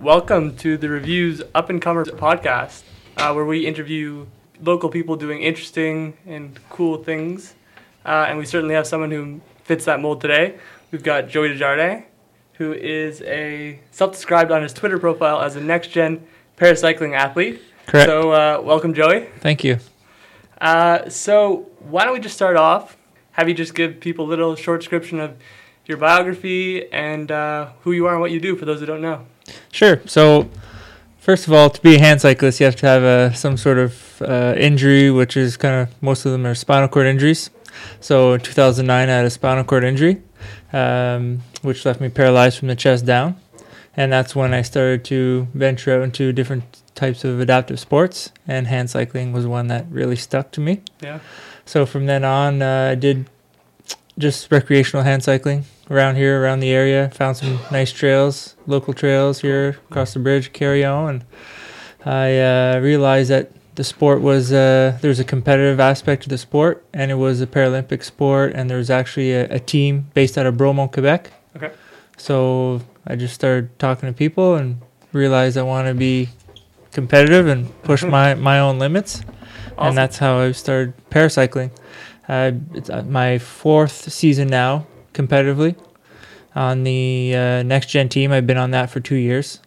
welcome 0.00 0.54
to 0.54 0.76
the 0.76 0.88
Reviews 0.88 1.42
Up 1.56 1.70
and 1.70 1.82
Comers 1.82 2.06
podcast, 2.06 2.82
uh, 3.16 3.32
where 3.32 3.44
we 3.44 3.66
interview 3.66 4.26
local 4.62 4.88
people 4.90 5.16
doing 5.16 5.42
interesting 5.42 6.16
and 6.24 6.58
cool 6.70 7.02
things. 7.02 7.54
Uh, 8.04 8.26
and 8.28 8.38
we 8.38 8.46
certainly 8.46 8.76
have 8.76 8.86
someone 8.86 9.10
who 9.10 9.40
fits 9.64 9.86
that 9.86 10.00
mold 10.00 10.20
today. 10.20 10.56
We've 10.92 11.02
got 11.02 11.28
Joey 11.28 11.48
Desjardins, 11.48 12.04
who 12.54 12.72
is 12.72 13.22
a 13.22 13.80
self-described 13.90 14.52
on 14.52 14.62
his 14.62 14.72
Twitter 14.72 15.00
profile 15.00 15.40
as 15.40 15.56
a 15.56 15.60
next-gen 15.60 16.24
paracycling 16.56 17.16
athlete. 17.16 17.60
Correct. 17.86 18.08
So, 18.08 18.30
uh, 18.30 18.60
welcome, 18.62 18.94
Joey. 18.94 19.26
Thank 19.40 19.64
you. 19.64 19.78
Uh, 20.60 21.08
so, 21.08 21.66
why 21.80 22.04
don't 22.04 22.14
we 22.14 22.20
just 22.20 22.36
start 22.36 22.56
off? 22.56 22.96
Have 23.32 23.48
you 23.48 23.54
just 23.54 23.74
give 23.74 23.98
people 23.98 24.26
a 24.26 24.28
little 24.28 24.54
short 24.54 24.80
description 24.80 25.18
of 25.18 25.36
your 25.86 25.98
biography 25.98 26.88
and 26.92 27.32
uh, 27.32 27.70
who 27.80 27.90
you 27.90 28.06
are 28.06 28.12
and 28.12 28.20
what 28.20 28.30
you 28.30 28.38
do 28.38 28.54
for 28.54 28.64
those 28.64 28.78
who 28.78 28.86
don't 28.86 29.02
know? 29.02 29.26
Sure. 29.72 30.00
So, 30.06 30.48
first 31.18 31.46
of 31.46 31.52
all, 31.52 31.70
to 31.70 31.80
be 31.80 31.96
a 31.96 31.98
hand 31.98 32.20
cyclist, 32.20 32.60
you 32.60 32.66
have 32.66 32.76
to 32.76 32.86
have 32.86 33.02
uh, 33.02 33.32
some 33.32 33.56
sort 33.56 33.78
of 33.78 34.22
uh, 34.22 34.54
injury, 34.56 35.10
which 35.10 35.36
is 35.36 35.56
kind 35.56 35.74
of 35.74 36.02
most 36.02 36.24
of 36.26 36.32
them 36.32 36.46
are 36.46 36.54
spinal 36.54 36.88
cord 36.88 37.06
injuries. 37.06 37.50
So, 38.00 38.34
in 38.34 38.40
2009, 38.40 39.08
I 39.08 39.12
had 39.12 39.24
a 39.24 39.30
spinal 39.30 39.64
cord 39.64 39.84
injury, 39.84 40.22
um, 40.72 41.42
which 41.62 41.84
left 41.84 42.00
me 42.00 42.08
paralyzed 42.08 42.58
from 42.58 42.68
the 42.68 42.76
chest 42.76 43.06
down. 43.06 43.36
And 43.96 44.12
that's 44.12 44.36
when 44.36 44.54
I 44.54 44.62
started 44.62 45.04
to 45.06 45.48
venture 45.54 45.92
out 45.92 46.02
into 46.02 46.32
different 46.32 46.82
types 46.94 47.24
of 47.24 47.40
adaptive 47.40 47.80
sports, 47.80 48.30
and 48.46 48.66
hand 48.66 48.90
cycling 48.90 49.32
was 49.32 49.46
one 49.46 49.68
that 49.68 49.86
really 49.90 50.16
stuck 50.16 50.50
to 50.52 50.60
me. 50.60 50.82
Yeah. 51.00 51.20
So 51.64 51.84
from 51.86 52.06
then 52.06 52.24
on, 52.24 52.62
uh, 52.62 52.90
I 52.92 52.94
did 52.94 53.26
just 54.18 54.50
recreational 54.50 55.04
hand 55.04 55.22
cycling 55.22 55.64
around 55.90 56.16
here, 56.16 56.42
around 56.42 56.60
the 56.60 56.70
area. 56.70 57.10
Found 57.10 57.36
some 57.36 57.58
nice 57.70 57.92
trails, 57.92 58.56
local 58.66 58.94
trails 58.94 59.40
here 59.40 59.78
across 59.90 60.14
the 60.14 60.20
bridge, 60.20 60.52
Carrio, 60.52 61.08
and 61.08 61.24
I 62.04 62.38
uh, 62.38 62.80
realized 62.80 63.30
that 63.30 63.52
the 63.74 63.84
sport 63.84 64.20
was 64.20 64.52
uh, 64.52 64.98
there 65.00 65.08
was 65.08 65.20
a 65.20 65.24
competitive 65.24 65.78
aspect 65.78 66.24
to 66.24 66.28
the 66.28 66.38
sport, 66.38 66.84
and 66.92 67.10
it 67.10 67.14
was 67.14 67.40
a 67.40 67.46
Paralympic 67.46 68.02
sport, 68.02 68.52
and 68.54 68.68
there 68.68 68.78
was 68.78 68.90
actually 68.90 69.32
a, 69.32 69.44
a 69.50 69.60
team 69.60 70.10
based 70.14 70.36
out 70.36 70.46
of 70.46 70.56
Bromont, 70.56 70.92
Quebec. 70.92 71.30
Okay. 71.56 71.70
So 72.16 72.82
I 73.06 73.14
just 73.16 73.34
started 73.34 73.78
talking 73.78 74.08
to 74.08 74.12
people 74.12 74.56
and 74.56 74.80
realized 75.12 75.56
I 75.56 75.62
want 75.62 75.86
to 75.86 75.94
be 75.94 76.28
competitive 76.92 77.46
and 77.46 77.70
push 77.82 78.02
my, 78.02 78.34
my 78.34 78.58
own 78.58 78.78
limits. 78.78 79.22
Awesome. 79.76 79.88
And 79.88 79.96
that's 79.96 80.18
how 80.18 80.40
I 80.40 80.52
started 80.52 80.94
paracycling. 81.10 81.70
Uh, 82.28 82.52
it's 82.74 82.90
uh, 82.90 83.04
my 83.04 83.38
fourth 83.38 84.12
season 84.12 84.48
now 84.48 84.86
competitively 85.14 85.76
on 86.54 86.84
the 86.84 87.34
uh, 87.34 87.62
next 87.62 87.86
gen 87.86 88.08
team. 88.08 88.32
I've 88.32 88.46
been 88.46 88.56
on 88.58 88.70
that 88.72 88.90
for 88.90 89.00
two 89.00 89.16
years, 89.16 89.60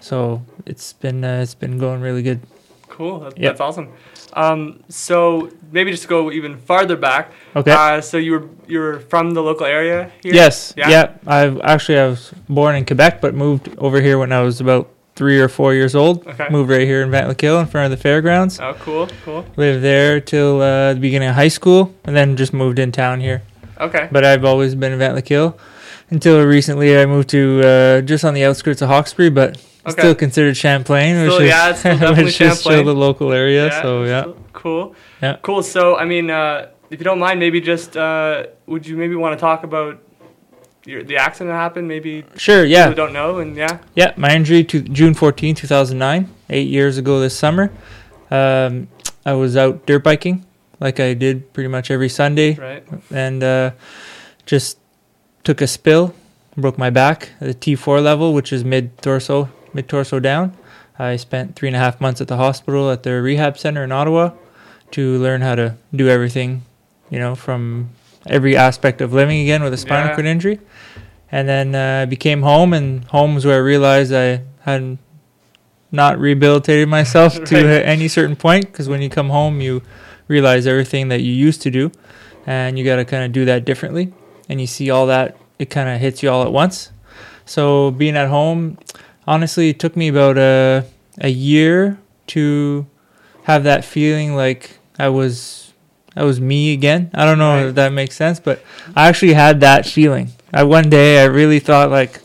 so 0.00 0.42
it's 0.66 0.92
been 0.92 1.24
uh, 1.24 1.40
it's 1.42 1.54
been 1.54 1.78
going 1.78 2.00
really 2.00 2.22
good. 2.22 2.40
Cool. 2.88 3.20
That, 3.20 3.38
Yep. 3.38 3.52
That's 3.52 3.60
awesome. 3.60 3.92
Um, 4.32 4.82
so 4.88 5.50
maybe 5.72 5.90
just 5.90 6.02
to 6.02 6.08
go 6.08 6.30
even 6.30 6.58
farther 6.58 6.96
back. 6.96 7.32
Okay. 7.56 7.70
Uh, 7.70 8.00
so 8.00 8.16
you 8.16 8.32
were 8.32 8.48
you 8.66 8.78
were 8.80 9.00
from 9.00 9.32
the 9.32 9.42
local 9.42 9.66
area 9.66 10.10
here. 10.22 10.34
Yes. 10.34 10.74
Yeah? 10.76 10.88
Yeah. 10.90 11.14
I 11.26 11.46
actually 11.62 11.98
I 11.98 12.06
was 12.08 12.32
born 12.48 12.76
in 12.76 12.84
Quebec, 12.84 13.20
but 13.20 13.34
moved 13.34 13.68
over 13.78 14.00
here 14.00 14.18
when 14.18 14.32
I 14.32 14.42
was 14.42 14.60
about 14.60 14.90
three 15.14 15.40
or 15.40 15.48
four 15.48 15.74
years 15.74 15.94
old. 15.94 16.26
Okay. 16.26 16.48
Moved 16.50 16.70
right 16.70 16.86
here 16.86 17.02
in 17.02 17.10
Vankleek 17.10 17.40
Hill 17.40 17.58
in 17.60 17.66
front 17.66 17.92
of 17.92 17.98
the 17.98 18.02
fairgrounds. 18.02 18.60
Oh, 18.60 18.74
cool. 18.80 19.08
Cool. 19.24 19.44
Lived 19.56 19.82
there 19.82 20.20
till 20.20 20.60
uh, 20.60 20.94
the 20.94 21.00
beginning 21.00 21.28
of 21.28 21.34
high 21.34 21.48
school, 21.48 21.92
and 22.04 22.14
then 22.16 22.36
just 22.36 22.52
moved 22.52 22.78
in 22.78 22.92
town 22.92 23.20
here. 23.20 23.42
Okay. 23.80 24.08
But 24.10 24.24
I've 24.24 24.44
always 24.44 24.74
been 24.74 24.92
in 24.92 24.98
Vankleek 24.98 25.28
Hill 25.28 25.58
until 26.10 26.42
recently. 26.44 26.98
I 26.98 27.06
moved 27.06 27.28
to 27.30 27.60
uh, 27.64 28.00
just 28.02 28.24
on 28.24 28.34
the 28.34 28.44
outskirts 28.44 28.82
of 28.82 28.88
Hawkesbury, 28.88 29.30
but 29.30 29.56
Okay. 29.86 30.02
still 30.02 30.14
considered 30.14 30.54
Champlain, 30.56 31.22
which 31.22 31.32
Still- 31.32 31.42
is 31.44 31.48
yeah, 31.48 31.70
it's 31.70 31.78
still 31.80 31.92
definitely 31.98 32.24
which 32.24 32.40
is 32.42 32.60
still 32.60 32.84
the 32.84 32.94
local 32.94 33.32
area. 33.32 33.70
so 33.80 34.04
yeah, 34.04 34.24
Cool. 34.52 34.94
Yeah. 35.22 35.36
Cool. 35.42 35.62
So 35.62 35.96
I 35.96 36.04
mean, 36.04 36.30
uh, 36.30 36.68
if 36.90 37.00
you 37.00 37.04
don't 37.04 37.18
mind, 37.18 37.40
maybe 37.40 37.60
just 37.60 37.96
uh, 37.96 38.46
would 38.66 38.86
you 38.86 38.96
maybe 38.96 39.14
want 39.14 39.32
to 39.38 39.40
talk 39.40 39.62
about 39.64 39.98
your, 40.84 41.02
the 41.04 41.16
accident 41.16 41.50
that 41.50 41.56
happened? 41.56 41.88
Maybe 41.88 42.24
sure, 42.36 42.64
yeah, 42.64 42.92
don't 42.92 43.12
know, 43.14 43.38
and 43.38 43.56
yeah. 43.56 43.78
yeah. 43.94 44.12
My 44.16 44.34
injury 44.34 44.64
to 44.64 44.80
June 44.82 45.14
14, 45.14 45.54
2009, 45.54 46.28
eight 46.50 46.68
years 46.68 46.98
ago 46.98 47.20
this 47.20 47.36
summer. 47.38 47.70
Um, 48.30 48.88
I 49.24 49.32
was 49.34 49.56
out 49.56 49.86
dirt 49.86 50.02
biking 50.04 50.44
like 50.80 51.00
I 51.00 51.14
did 51.14 51.52
pretty 51.52 51.68
much 51.68 51.90
every 51.90 52.08
Sunday. 52.08 52.54
Right. 52.54 52.84
and 53.12 53.42
uh, 53.42 53.70
just 54.46 54.78
took 55.44 55.60
a 55.60 55.66
spill, 55.66 56.14
broke 56.56 56.78
my 56.78 56.90
back 56.90 57.30
at 57.40 57.46
the 57.48 57.54
T4 57.76 58.02
level, 58.02 58.32
which 58.34 58.52
is 58.52 58.64
mid 58.64 58.96
torso, 59.02 59.48
mid 59.72 59.88
torso 59.88 60.20
down. 60.20 60.56
I 60.98 61.16
spent 61.16 61.54
three 61.56 61.68
and 61.68 61.76
a 61.76 61.78
half 61.78 62.00
months 62.00 62.20
at 62.20 62.28
the 62.28 62.36
hospital 62.36 62.90
at 62.90 63.02
their 63.04 63.22
rehab 63.22 63.56
center 63.56 63.84
in 63.84 63.92
Ottawa 63.92 64.32
to 64.92 65.18
learn 65.18 65.42
how 65.42 65.54
to 65.54 65.76
do 65.94 66.08
everything, 66.08 66.62
you 67.10 67.18
know, 67.18 67.34
from 67.36 67.90
every 68.26 68.56
aspect 68.56 69.00
of 69.00 69.12
living 69.12 69.40
again 69.40 69.62
with 69.62 69.72
a 69.72 69.76
spinal 69.76 70.08
Yeah. 70.08 70.14
cord 70.14 70.26
injury. 70.26 70.58
And 71.30 71.46
then 71.48 71.74
uh, 71.74 72.02
I 72.02 72.04
became 72.06 72.42
home, 72.42 72.72
and 72.72 73.04
home 73.04 73.34
was 73.34 73.44
where 73.44 73.56
I 73.56 73.58
realized 73.58 74.12
I 74.12 74.40
hadn't 74.62 74.98
not 75.92 76.18
rehabilitated 76.18 76.88
myself 76.88 77.34
to 77.44 77.54
Right. 77.54 77.64
a- 77.66 77.86
any 77.86 78.08
certain 78.08 78.34
point. 78.34 78.66
Because 78.66 78.88
when 78.88 79.00
you 79.02 79.08
come 79.10 79.28
home, 79.30 79.60
you 79.60 79.82
realize 80.28 80.66
everything 80.66 81.08
that 81.08 81.20
you 81.22 81.32
used 81.32 81.62
to 81.62 81.70
do, 81.70 81.90
and 82.46 82.78
you 82.78 82.84
got 82.84 82.96
to 82.96 83.04
kind 83.04 83.24
of 83.24 83.32
do 83.32 83.44
that 83.46 83.64
differently. 83.64 84.12
And 84.48 84.60
you 84.60 84.66
see 84.66 84.90
all 84.90 85.06
that, 85.06 85.36
it 85.58 85.68
kind 85.70 85.88
of 85.88 86.00
hits 86.00 86.22
you 86.22 86.30
all 86.30 86.42
at 86.42 86.52
once. 86.52 86.90
So 87.44 87.90
being 87.90 88.16
at 88.16 88.28
home, 88.28 88.78
honestly, 89.26 89.70
it 89.70 89.78
took 89.78 89.96
me 89.96 90.08
about 90.08 90.38
a 90.38 90.84
a 91.20 91.28
year 91.28 91.98
to 92.28 92.86
have 93.44 93.64
that 93.64 93.84
feeling 93.84 94.36
like 94.36 94.78
I 94.98 95.08
was 95.08 95.72
I 96.16 96.24
was 96.24 96.40
me 96.40 96.72
again. 96.72 97.10
I 97.14 97.24
don't 97.24 97.38
know 97.38 97.54
Right. 97.56 97.66
if 97.66 97.74
that 97.76 97.92
makes 97.92 98.14
sense, 98.16 98.38
but 98.40 98.62
I 98.94 99.08
actually 99.08 99.34
had 99.34 99.60
that 99.60 99.86
feeling. 99.86 100.28
I 100.52 100.62
one 100.64 100.88
day 100.90 101.20
I 101.22 101.24
really 101.26 101.58
thought 101.60 101.90
like, 101.90 102.20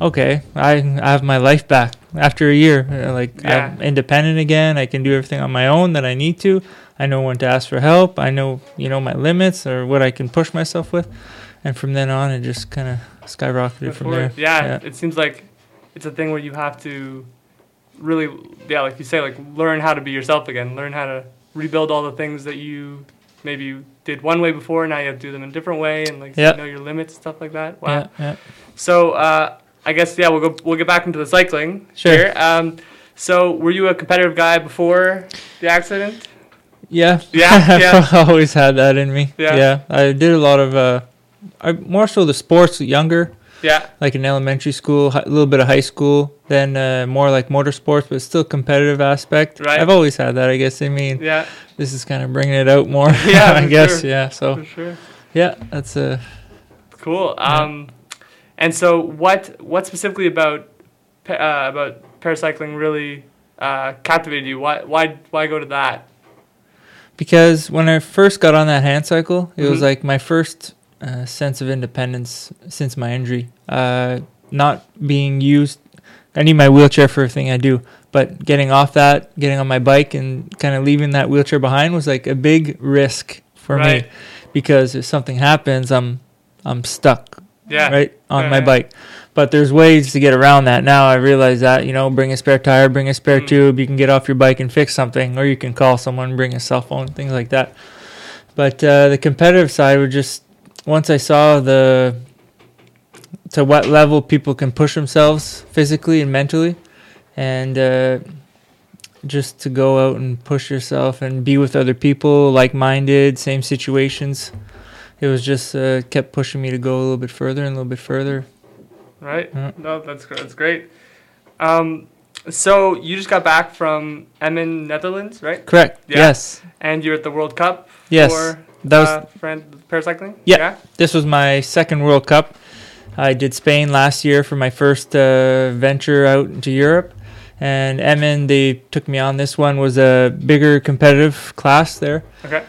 okay, 0.00 0.42
I, 0.54 0.72
I 1.02 1.10
have 1.10 1.22
my 1.22 1.36
life 1.38 1.66
back 1.68 1.94
after 2.16 2.50
a 2.50 2.54
year. 2.54 2.86
Uh, 2.90 3.12
Like 3.12 3.42
Yeah. 3.42 3.72
I'm 3.74 3.82
independent 3.82 4.38
again. 4.38 4.76
I 4.78 4.86
can 4.86 5.02
do 5.02 5.12
everything 5.12 5.40
on 5.40 5.50
my 5.52 5.66
own 5.68 5.92
that 5.94 6.04
I 6.04 6.14
need 6.14 6.38
to. 6.40 6.62
I 7.02 7.06
know 7.06 7.20
when 7.22 7.36
to 7.38 7.46
ask 7.46 7.68
for 7.68 7.80
help. 7.80 8.18
I 8.18 8.30
know 8.30 8.60
you 8.76 8.88
know 8.88 9.00
my 9.00 9.14
limits 9.14 9.66
or 9.66 9.84
what 9.86 10.02
I 10.02 10.10
can 10.12 10.28
push 10.28 10.54
myself 10.54 10.92
with, 10.92 11.08
and 11.64 11.76
from 11.76 11.94
then 11.94 12.08
on 12.10 12.30
it 12.30 12.40
just 12.42 12.70
kind 12.70 12.88
of 12.88 12.98
skyrocketed 13.28 13.94
from 13.94 14.10
there. 14.12 14.30
Yeah, 14.36 14.64
Yeah. 14.64 14.78
It 14.88 14.94
seems 14.94 15.16
like 15.16 15.44
it's 15.96 16.06
a 16.06 16.10
thing 16.12 16.30
where 16.30 16.38
you 16.38 16.52
have 16.52 16.80
to 16.82 17.26
really, 17.98 18.28
yeah, 18.68 18.82
like 18.82 18.98
you 19.00 19.04
say, 19.04 19.20
like 19.20 19.36
learn 19.56 19.80
how 19.80 19.94
to 19.94 20.00
be 20.00 20.12
yourself 20.12 20.46
again. 20.48 20.76
Learn 20.76 20.92
how 20.92 21.06
to 21.06 21.24
rebuild 21.54 21.90
all 21.90 22.02
the 22.04 22.12
things 22.12 22.44
that 22.44 22.56
you 22.56 23.04
maybe 23.44 23.64
you 23.64 23.84
did 24.04 24.22
one 24.22 24.40
way 24.40 24.52
before. 24.52 24.86
Now 24.86 24.98
you 25.00 25.06
have 25.08 25.16
to 25.16 25.20
do 25.20 25.32
them 25.32 25.42
in 25.42 25.50
a 25.50 25.52
different 25.52 25.80
way, 25.80 26.04
and 26.06 26.20
like 26.20 26.36
Yeah. 26.36 26.52
know 26.52 26.64
your 26.64 26.78
limits, 26.78 27.14
stuff 27.14 27.40
like 27.40 27.52
that. 27.52 27.82
Wow. 27.82 27.90
Yeah, 27.90 28.06
yeah. 28.18 28.36
So 28.76 29.10
uh, 29.12 29.58
I 29.84 29.92
guess 29.92 30.16
yeah, 30.18 30.28
we'll 30.28 30.40
go 30.48 30.56
we'll 30.64 30.78
get 30.78 30.86
back 30.86 31.06
into 31.06 31.18
the 31.18 31.26
cycling 31.26 31.86
Sure. 31.94 32.12
here. 32.12 32.32
Um, 32.36 32.76
so 33.16 33.50
were 33.56 33.72
you 33.72 33.88
a 33.88 33.94
competitive 33.94 34.34
guy 34.36 34.58
before 34.58 35.26
the 35.60 35.68
accident? 35.68 36.28
Yeah. 36.88 37.20
Yeah, 37.32 37.78
yeah. 37.80 38.08
I've 38.12 38.28
always 38.28 38.52
had 38.54 38.76
that 38.76 38.96
in 38.96 39.12
me. 39.12 39.32
Yeah. 39.38 39.56
Yeah. 39.56 39.80
I 39.88 40.12
did 40.12 40.32
a 40.32 40.38
lot 40.38 40.60
of 40.60 40.74
uh 40.74 41.00
I 41.60 41.72
more 41.72 42.06
so 42.06 42.24
the 42.24 42.34
sports 42.34 42.80
younger, 42.80 43.32
Yeah. 43.62 43.86
like 44.00 44.14
in 44.14 44.24
elementary 44.24 44.72
school, 44.72 45.10
a 45.14 45.22
little 45.28 45.46
bit 45.46 45.60
of 45.60 45.66
high 45.66 45.80
school, 45.80 46.32
then 46.48 46.76
uh, 46.76 47.06
more 47.06 47.30
like 47.30 47.48
motorsports, 47.48 48.08
but 48.08 48.20
still 48.22 48.44
competitive 48.44 49.00
aspect. 49.00 49.60
Right. 49.60 49.80
I've 49.80 49.88
always 49.88 50.16
had 50.16 50.34
that, 50.36 50.50
I 50.50 50.56
guess. 50.56 50.82
I 50.82 50.88
mean, 50.88 51.18
Yeah. 51.22 51.46
this 51.76 51.92
is 51.92 52.04
kind 52.04 52.22
of 52.22 52.32
bringing 52.32 52.54
it 52.54 52.68
out 52.68 52.88
more. 52.88 53.10
Yeah, 53.26 53.52
I 53.54 53.66
guess. 53.66 54.00
sure. 54.00 54.10
Yeah. 54.10 54.28
So, 54.28 54.56
For 54.56 54.64
sure. 54.64 54.96
yeah, 55.34 55.54
that's 55.70 55.96
uh 55.96 56.18
Cool. 57.00 57.34
Um, 57.38 57.88
and 58.58 58.72
so 58.74 59.00
what 59.00 59.60
what 59.60 59.86
specifically 59.86 60.26
about 60.26 60.68
uh, 61.28 61.66
about 61.72 62.20
paracycling 62.20 62.76
really 62.78 63.24
uh, 63.58 63.94
captivated 64.04 64.46
you? 64.46 64.60
Why 64.60 64.84
why 64.84 65.18
why 65.30 65.46
go 65.48 65.58
to 65.58 65.66
that? 65.66 66.06
Because 67.16 67.70
when 67.70 67.88
I 67.88 67.98
first 67.98 68.40
got 68.40 68.54
on 68.54 68.66
that 68.66 68.82
hand 68.82 69.06
cycle, 69.06 69.52
it 69.56 69.64
was 69.68 69.80
Mhm. 69.80 69.82
like 69.82 70.04
my 70.04 70.18
first 70.18 70.74
uh, 71.00 71.24
sense 71.24 71.60
of 71.60 71.68
independence 71.68 72.52
since 72.68 72.96
my 72.96 73.12
injury. 73.12 73.48
Uh, 73.68 74.20
not 74.52 74.84
being 75.04 75.40
used, 75.40 75.80
I 76.36 76.42
need 76.44 76.52
my 76.54 76.68
wheelchair 76.68 77.08
for 77.08 77.22
everything 77.22 77.50
I 77.50 77.56
do, 77.56 77.82
but 78.12 78.44
getting 78.44 78.70
off 78.70 78.92
that, 78.94 79.36
getting 79.38 79.58
on 79.58 79.66
my 79.66 79.80
bike, 79.80 80.14
and 80.14 80.56
kind 80.58 80.74
of 80.76 80.84
leaving 80.84 81.10
that 81.10 81.28
wheelchair 81.28 81.58
behind 81.58 81.92
was 81.94 82.06
like 82.06 82.26
a 82.28 82.34
big 82.36 82.76
risk 82.80 83.40
for 83.56 83.76
Right. 83.76 84.04
me 84.04 84.08
because 84.52 84.94
if 84.94 85.04
something 85.04 85.36
happens, 85.38 85.90
I'm 85.90 86.20
I'm 86.64 86.84
stuck 86.84 87.41
Yeah. 87.68 87.90
right 87.90 88.12
on 88.28 88.44
Yeah, 88.44 88.50
my 88.50 88.60
bike. 88.60 88.92
But 89.34 89.50
there's 89.50 89.72
ways 89.72 90.12
to 90.12 90.20
get 90.20 90.34
around 90.34 90.64
that. 90.64 90.84
Now 90.84 91.06
I 91.06 91.14
realize 91.14 91.60
that 91.60 91.86
you 91.86 91.92
know, 91.92 92.10
bring 92.10 92.32
a 92.32 92.36
spare 92.36 92.58
tire, 92.58 92.88
bring 92.88 93.08
a 93.08 93.14
spare 93.14 93.40
Mm. 93.40 93.46
tube. 93.48 93.78
You 93.78 93.86
can 93.86 93.96
get 93.96 94.10
off 94.10 94.28
your 94.28 94.34
bike 94.34 94.60
and 94.60 94.70
fix 94.70 94.94
something, 94.94 95.38
or 95.38 95.44
you 95.46 95.56
can 95.56 95.72
call 95.72 95.96
someone, 95.96 96.36
bring 96.36 96.54
a 96.54 96.60
cell 96.60 96.82
phone, 96.82 97.08
things 97.08 97.32
like 97.32 97.48
that. 97.48 97.72
But 98.54 98.84
uh, 98.84 99.08
the 99.08 99.18
competitive 99.18 99.70
side 99.70 99.98
would 99.98 100.10
just 100.10 100.42
once 100.84 101.08
I 101.08 101.16
saw 101.16 101.60
the 101.60 102.16
to 103.52 103.64
what 103.64 103.86
level 103.86 104.20
people 104.22 104.54
can 104.54 104.72
push 104.72 104.94
themselves 104.94 105.64
physically 105.72 106.20
and 106.20 106.30
mentally, 106.32 106.76
and 107.36 107.78
uh, 107.78 108.18
just 109.26 109.60
to 109.60 109.68
go 109.70 110.08
out 110.10 110.16
and 110.16 110.42
push 110.44 110.70
yourself 110.70 111.22
and 111.22 111.44
be 111.44 111.56
with 111.56 111.76
other 111.76 111.94
people 111.94 112.50
like-minded, 112.50 113.38
same 113.38 113.62
situations. 113.62 114.52
It 115.22 115.28
was 115.28 115.40
just 115.44 115.76
uh, 115.76 116.02
kept 116.10 116.32
pushing 116.32 116.60
me 116.60 116.70
to 116.70 116.78
go 116.78 116.98
a 116.98 117.02
little 117.02 117.16
bit 117.16 117.30
further 117.30 117.62
and 117.62 117.68
a 117.74 117.78
little 117.78 117.88
bit 117.88 118.00
further. 118.00 118.44
Right? 119.20 119.48
Yeah. 119.54 119.70
No, 119.78 120.00
that's 120.00 120.26
that's 120.26 120.52
great. 120.54 120.90
Um, 121.60 122.08
so 122.50 122.96
you 123.00 123.14
just 123.16 123.28
got 123.30 123.44
back 123.44 123.72
from 123.72 124.26
Emmen, 124.40 124.88
Netherlands, 124.88 125.40
right? 125.40 125.64
Correct. 125.64 126.02
Yeah. 126.08 126.18
Yes. 126.26 126.60
And 126.80 127.04
you're 127.04 127.14
at 127.14 127.22
the 127.22 127.30
World 127.30 127.54
Cup 127.54 127.88
Yes. 128.10 128.32
for 128.32 128.58
That 128.82 128.98
was 128.98 129.08
uh, 129.08 129.60
paracycling. 129.88 130.34
Yeah. 130.44 130.74
this 130.96 131.14
was 131.14 131.24
my 131.24 131.60
second 131.60 132.02
World 132.02 132.26
Cup. 132.26 132.56
I 133.16 133.32
did 133.32 133.54
Spain 133.54 133.92
last 133.92 134.24
year 134.24 134.42
for 134.42 134.56
my 134.56 134.70
first 134.70 135.14
uh, 135.14 135.70
venture 135.70 136.26
out 136.26 136.46
into 136.46 136.72
Europe, 136.72 137.14
and 137.60 138.00
Emmen 138.00 138.48
they 138.48 138.82
took 138.90 139.06
me 139.06 139.18
on. 139.20 139.36
This 139.36 139.56
one 139.56 139.78
was 139.78 139.98
a 139.98 140.30
bigger 140.44 140.80
competitive 140.80 141.52
class 141.54 141.96
there. 142.00 142.24
Okay. 142.44 142.64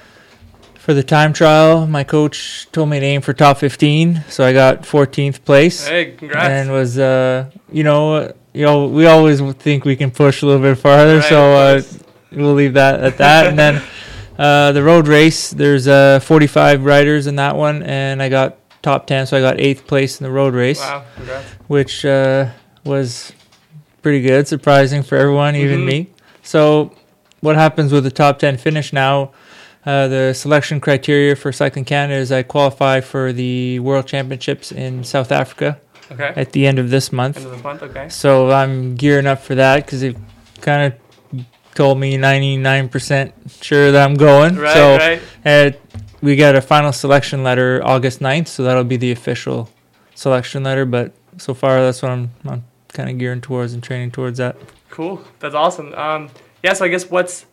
For 0.84 0.94
the 0.94 1.02
time 1.04 1.32
trial, 1.32 1.88
my 1.88 2.04
coach 2.04 2.68
told 2.74 2.90
me 2.90 3.00
to 3.00 3.06
aim 3.06 3.22
for 3.22 3.32
top 3.32 3.58
15, 3.58 4.26
so 4.28 4.44
I 4.44 4.52
got 4.52 4.82
14th 4.82 5.46
place, 5.46 5.88
Hey, 5.88 6.12
congrats. 6.12 6.50
and 6.50 6.72
was 6.74 7.00
uh, 7.00 7.50
you 7.72 7.84
know 7.86 8.34
you 8.52 8.66
know 8.66 8.88
we 8.88 9.06
always 9.06 9.40
think 9.54 9.86
we 9.86 9.96
can 9.96 10.12
push 10.12 10.42
a 10.42 10.46
little 10.46 10.62
bit 10.62 10.78
farther, 10.78 11.20
Right, 11.20 11.24
so 11.30 11.54
uh, 11.54 11.82
we'll 12.34 12.54
leave 12.54 12.74
that 12.74 13.00
at 13.02 13.18
that. 13.20 13.48
and 13.48 13.58
then 13.58 13.82
uh, 14.38 14.74
the 14.74 14.84
road 14.84 15.08
race, 15.08 15.52
there's 15.52 15.88
uh, 15.88 16.20
45 16.20 16.84
riders 16.84 17.28
in 17.28 17.38
that 17.38 17.56
one, 17.56 17.82
and 17.84 18.22
I 18.22 18.28
got 18.28 18.58
top 18.82 19.08
10, 19.08 19.28
so 19.28 19.38
I 19.38 19.40
got 19.40 19.62
eighth 19.62 19.88
place 19.88 20.20
in 20.20 20.26
the 20.26 20.32
road 20.32 20.54
race, 20.54 20.80
wow, 20.82 21.06
congrats. 21.16 21.48
which 21.68 22.04
uh, 22.04 22.50
was 22.84 23.32
pretty 24.02 24.20
good, 24.22 24.50
surprising 24.50 25.02
for 25.02 25.18
everyone, 25.18 25.56
even 25.56 25.80
Mhm. 25.80 25.86
me. 25.86 26.08
So, 26.42 26.92
what 27.40 27.56
happens 27.56 27.94
with 27.94 28.04
the 28.04 28.12
top 28.12 28.38
10 28.38 28.58
finish 28.58 28.92
now? 28.92 29.32
Uh, 29.86 30.08
the 30.08 30.34
selection 30.34 30.80
criteria 30.80 31.36
for 31.36 31.52
Cycling 31.52 31.86
Canada 31.86 32.20
is 32.20 32.32
I 32.32 32.44
qualify 32.44 33.02
for 33.02 33.34
the 33.34 33.80
World 33.80 34.08
Championships 34.08 34.72
in 34.72 35.04
South 35.04 35.32
Africa 35.32 35.80
Okay. 36.12 36.34
at 36.36 36.52
the 36.54 36.66
end 36.68 36.80
of 36.80 36.90
this 36.90 37.12
month. 37.12 37.38
End 37.38 37.46
of 37.46 37.52
the 37.52 37.64
month. 37.64 37.84
Okay. 37.84 38.08
So 38.10 38.52
I'm 38.52 38.96
gearing 38.96 39.26
up 39.26 39.42
for 39.42 39.56
that 39.56 39.86
because 39.86 40.02
they've 40.02 40.18
kind 40.62 40.94
of 40.94 41.44
told 41.76 42.00
me 42.00 42.18
99% 42.18 43.34
sure 43.62 43.92
that 43.92 44.06
I'm 44.06 44.16
going. 44.16 44.56
Right. 44.56 44.74
so 44.74 44.98
right. 44.98 45.22
uh, 45.46 45.72
we 46.22 46.36
got 46.36 46.56
a 46.56 46.62
final 46.62 46.92
selection 46.94 47.44
letter 47.44 47.82
August 47.84 48.20
9th, 48.20 48.48
so 48.48 48.64
that'll 48.64 48.84
be 48.84 48.98
the 48.98 49.12
official 49.12 49.70
selection 50.16 50.64
letter. 50.64 50.86
But 50.86 51.14
so 51.38 51.54
far, 51.54 51.82
that's 51.82 52.02
what 52.02 52.12
I'm, 52.12 52.32
I'm 52.46 52.64
kind 52.90 53.10
of 53.10 53.18
gearing 53.18 53.42
towards 53.42 53.74
and 53.74 53.84
training 53.84 54.12
towards 54.12 54.38
that. 54.38 54.56
Cool. 54.90 55.22
That's 55.40 55.56
awesome. 55.56 55.94
Um, 55.96 56.30
yeah. 56.64 56.74
So 56.74 56.86
I 56.86 56.88
guess 56.88 57.10
what's 57.10 57.46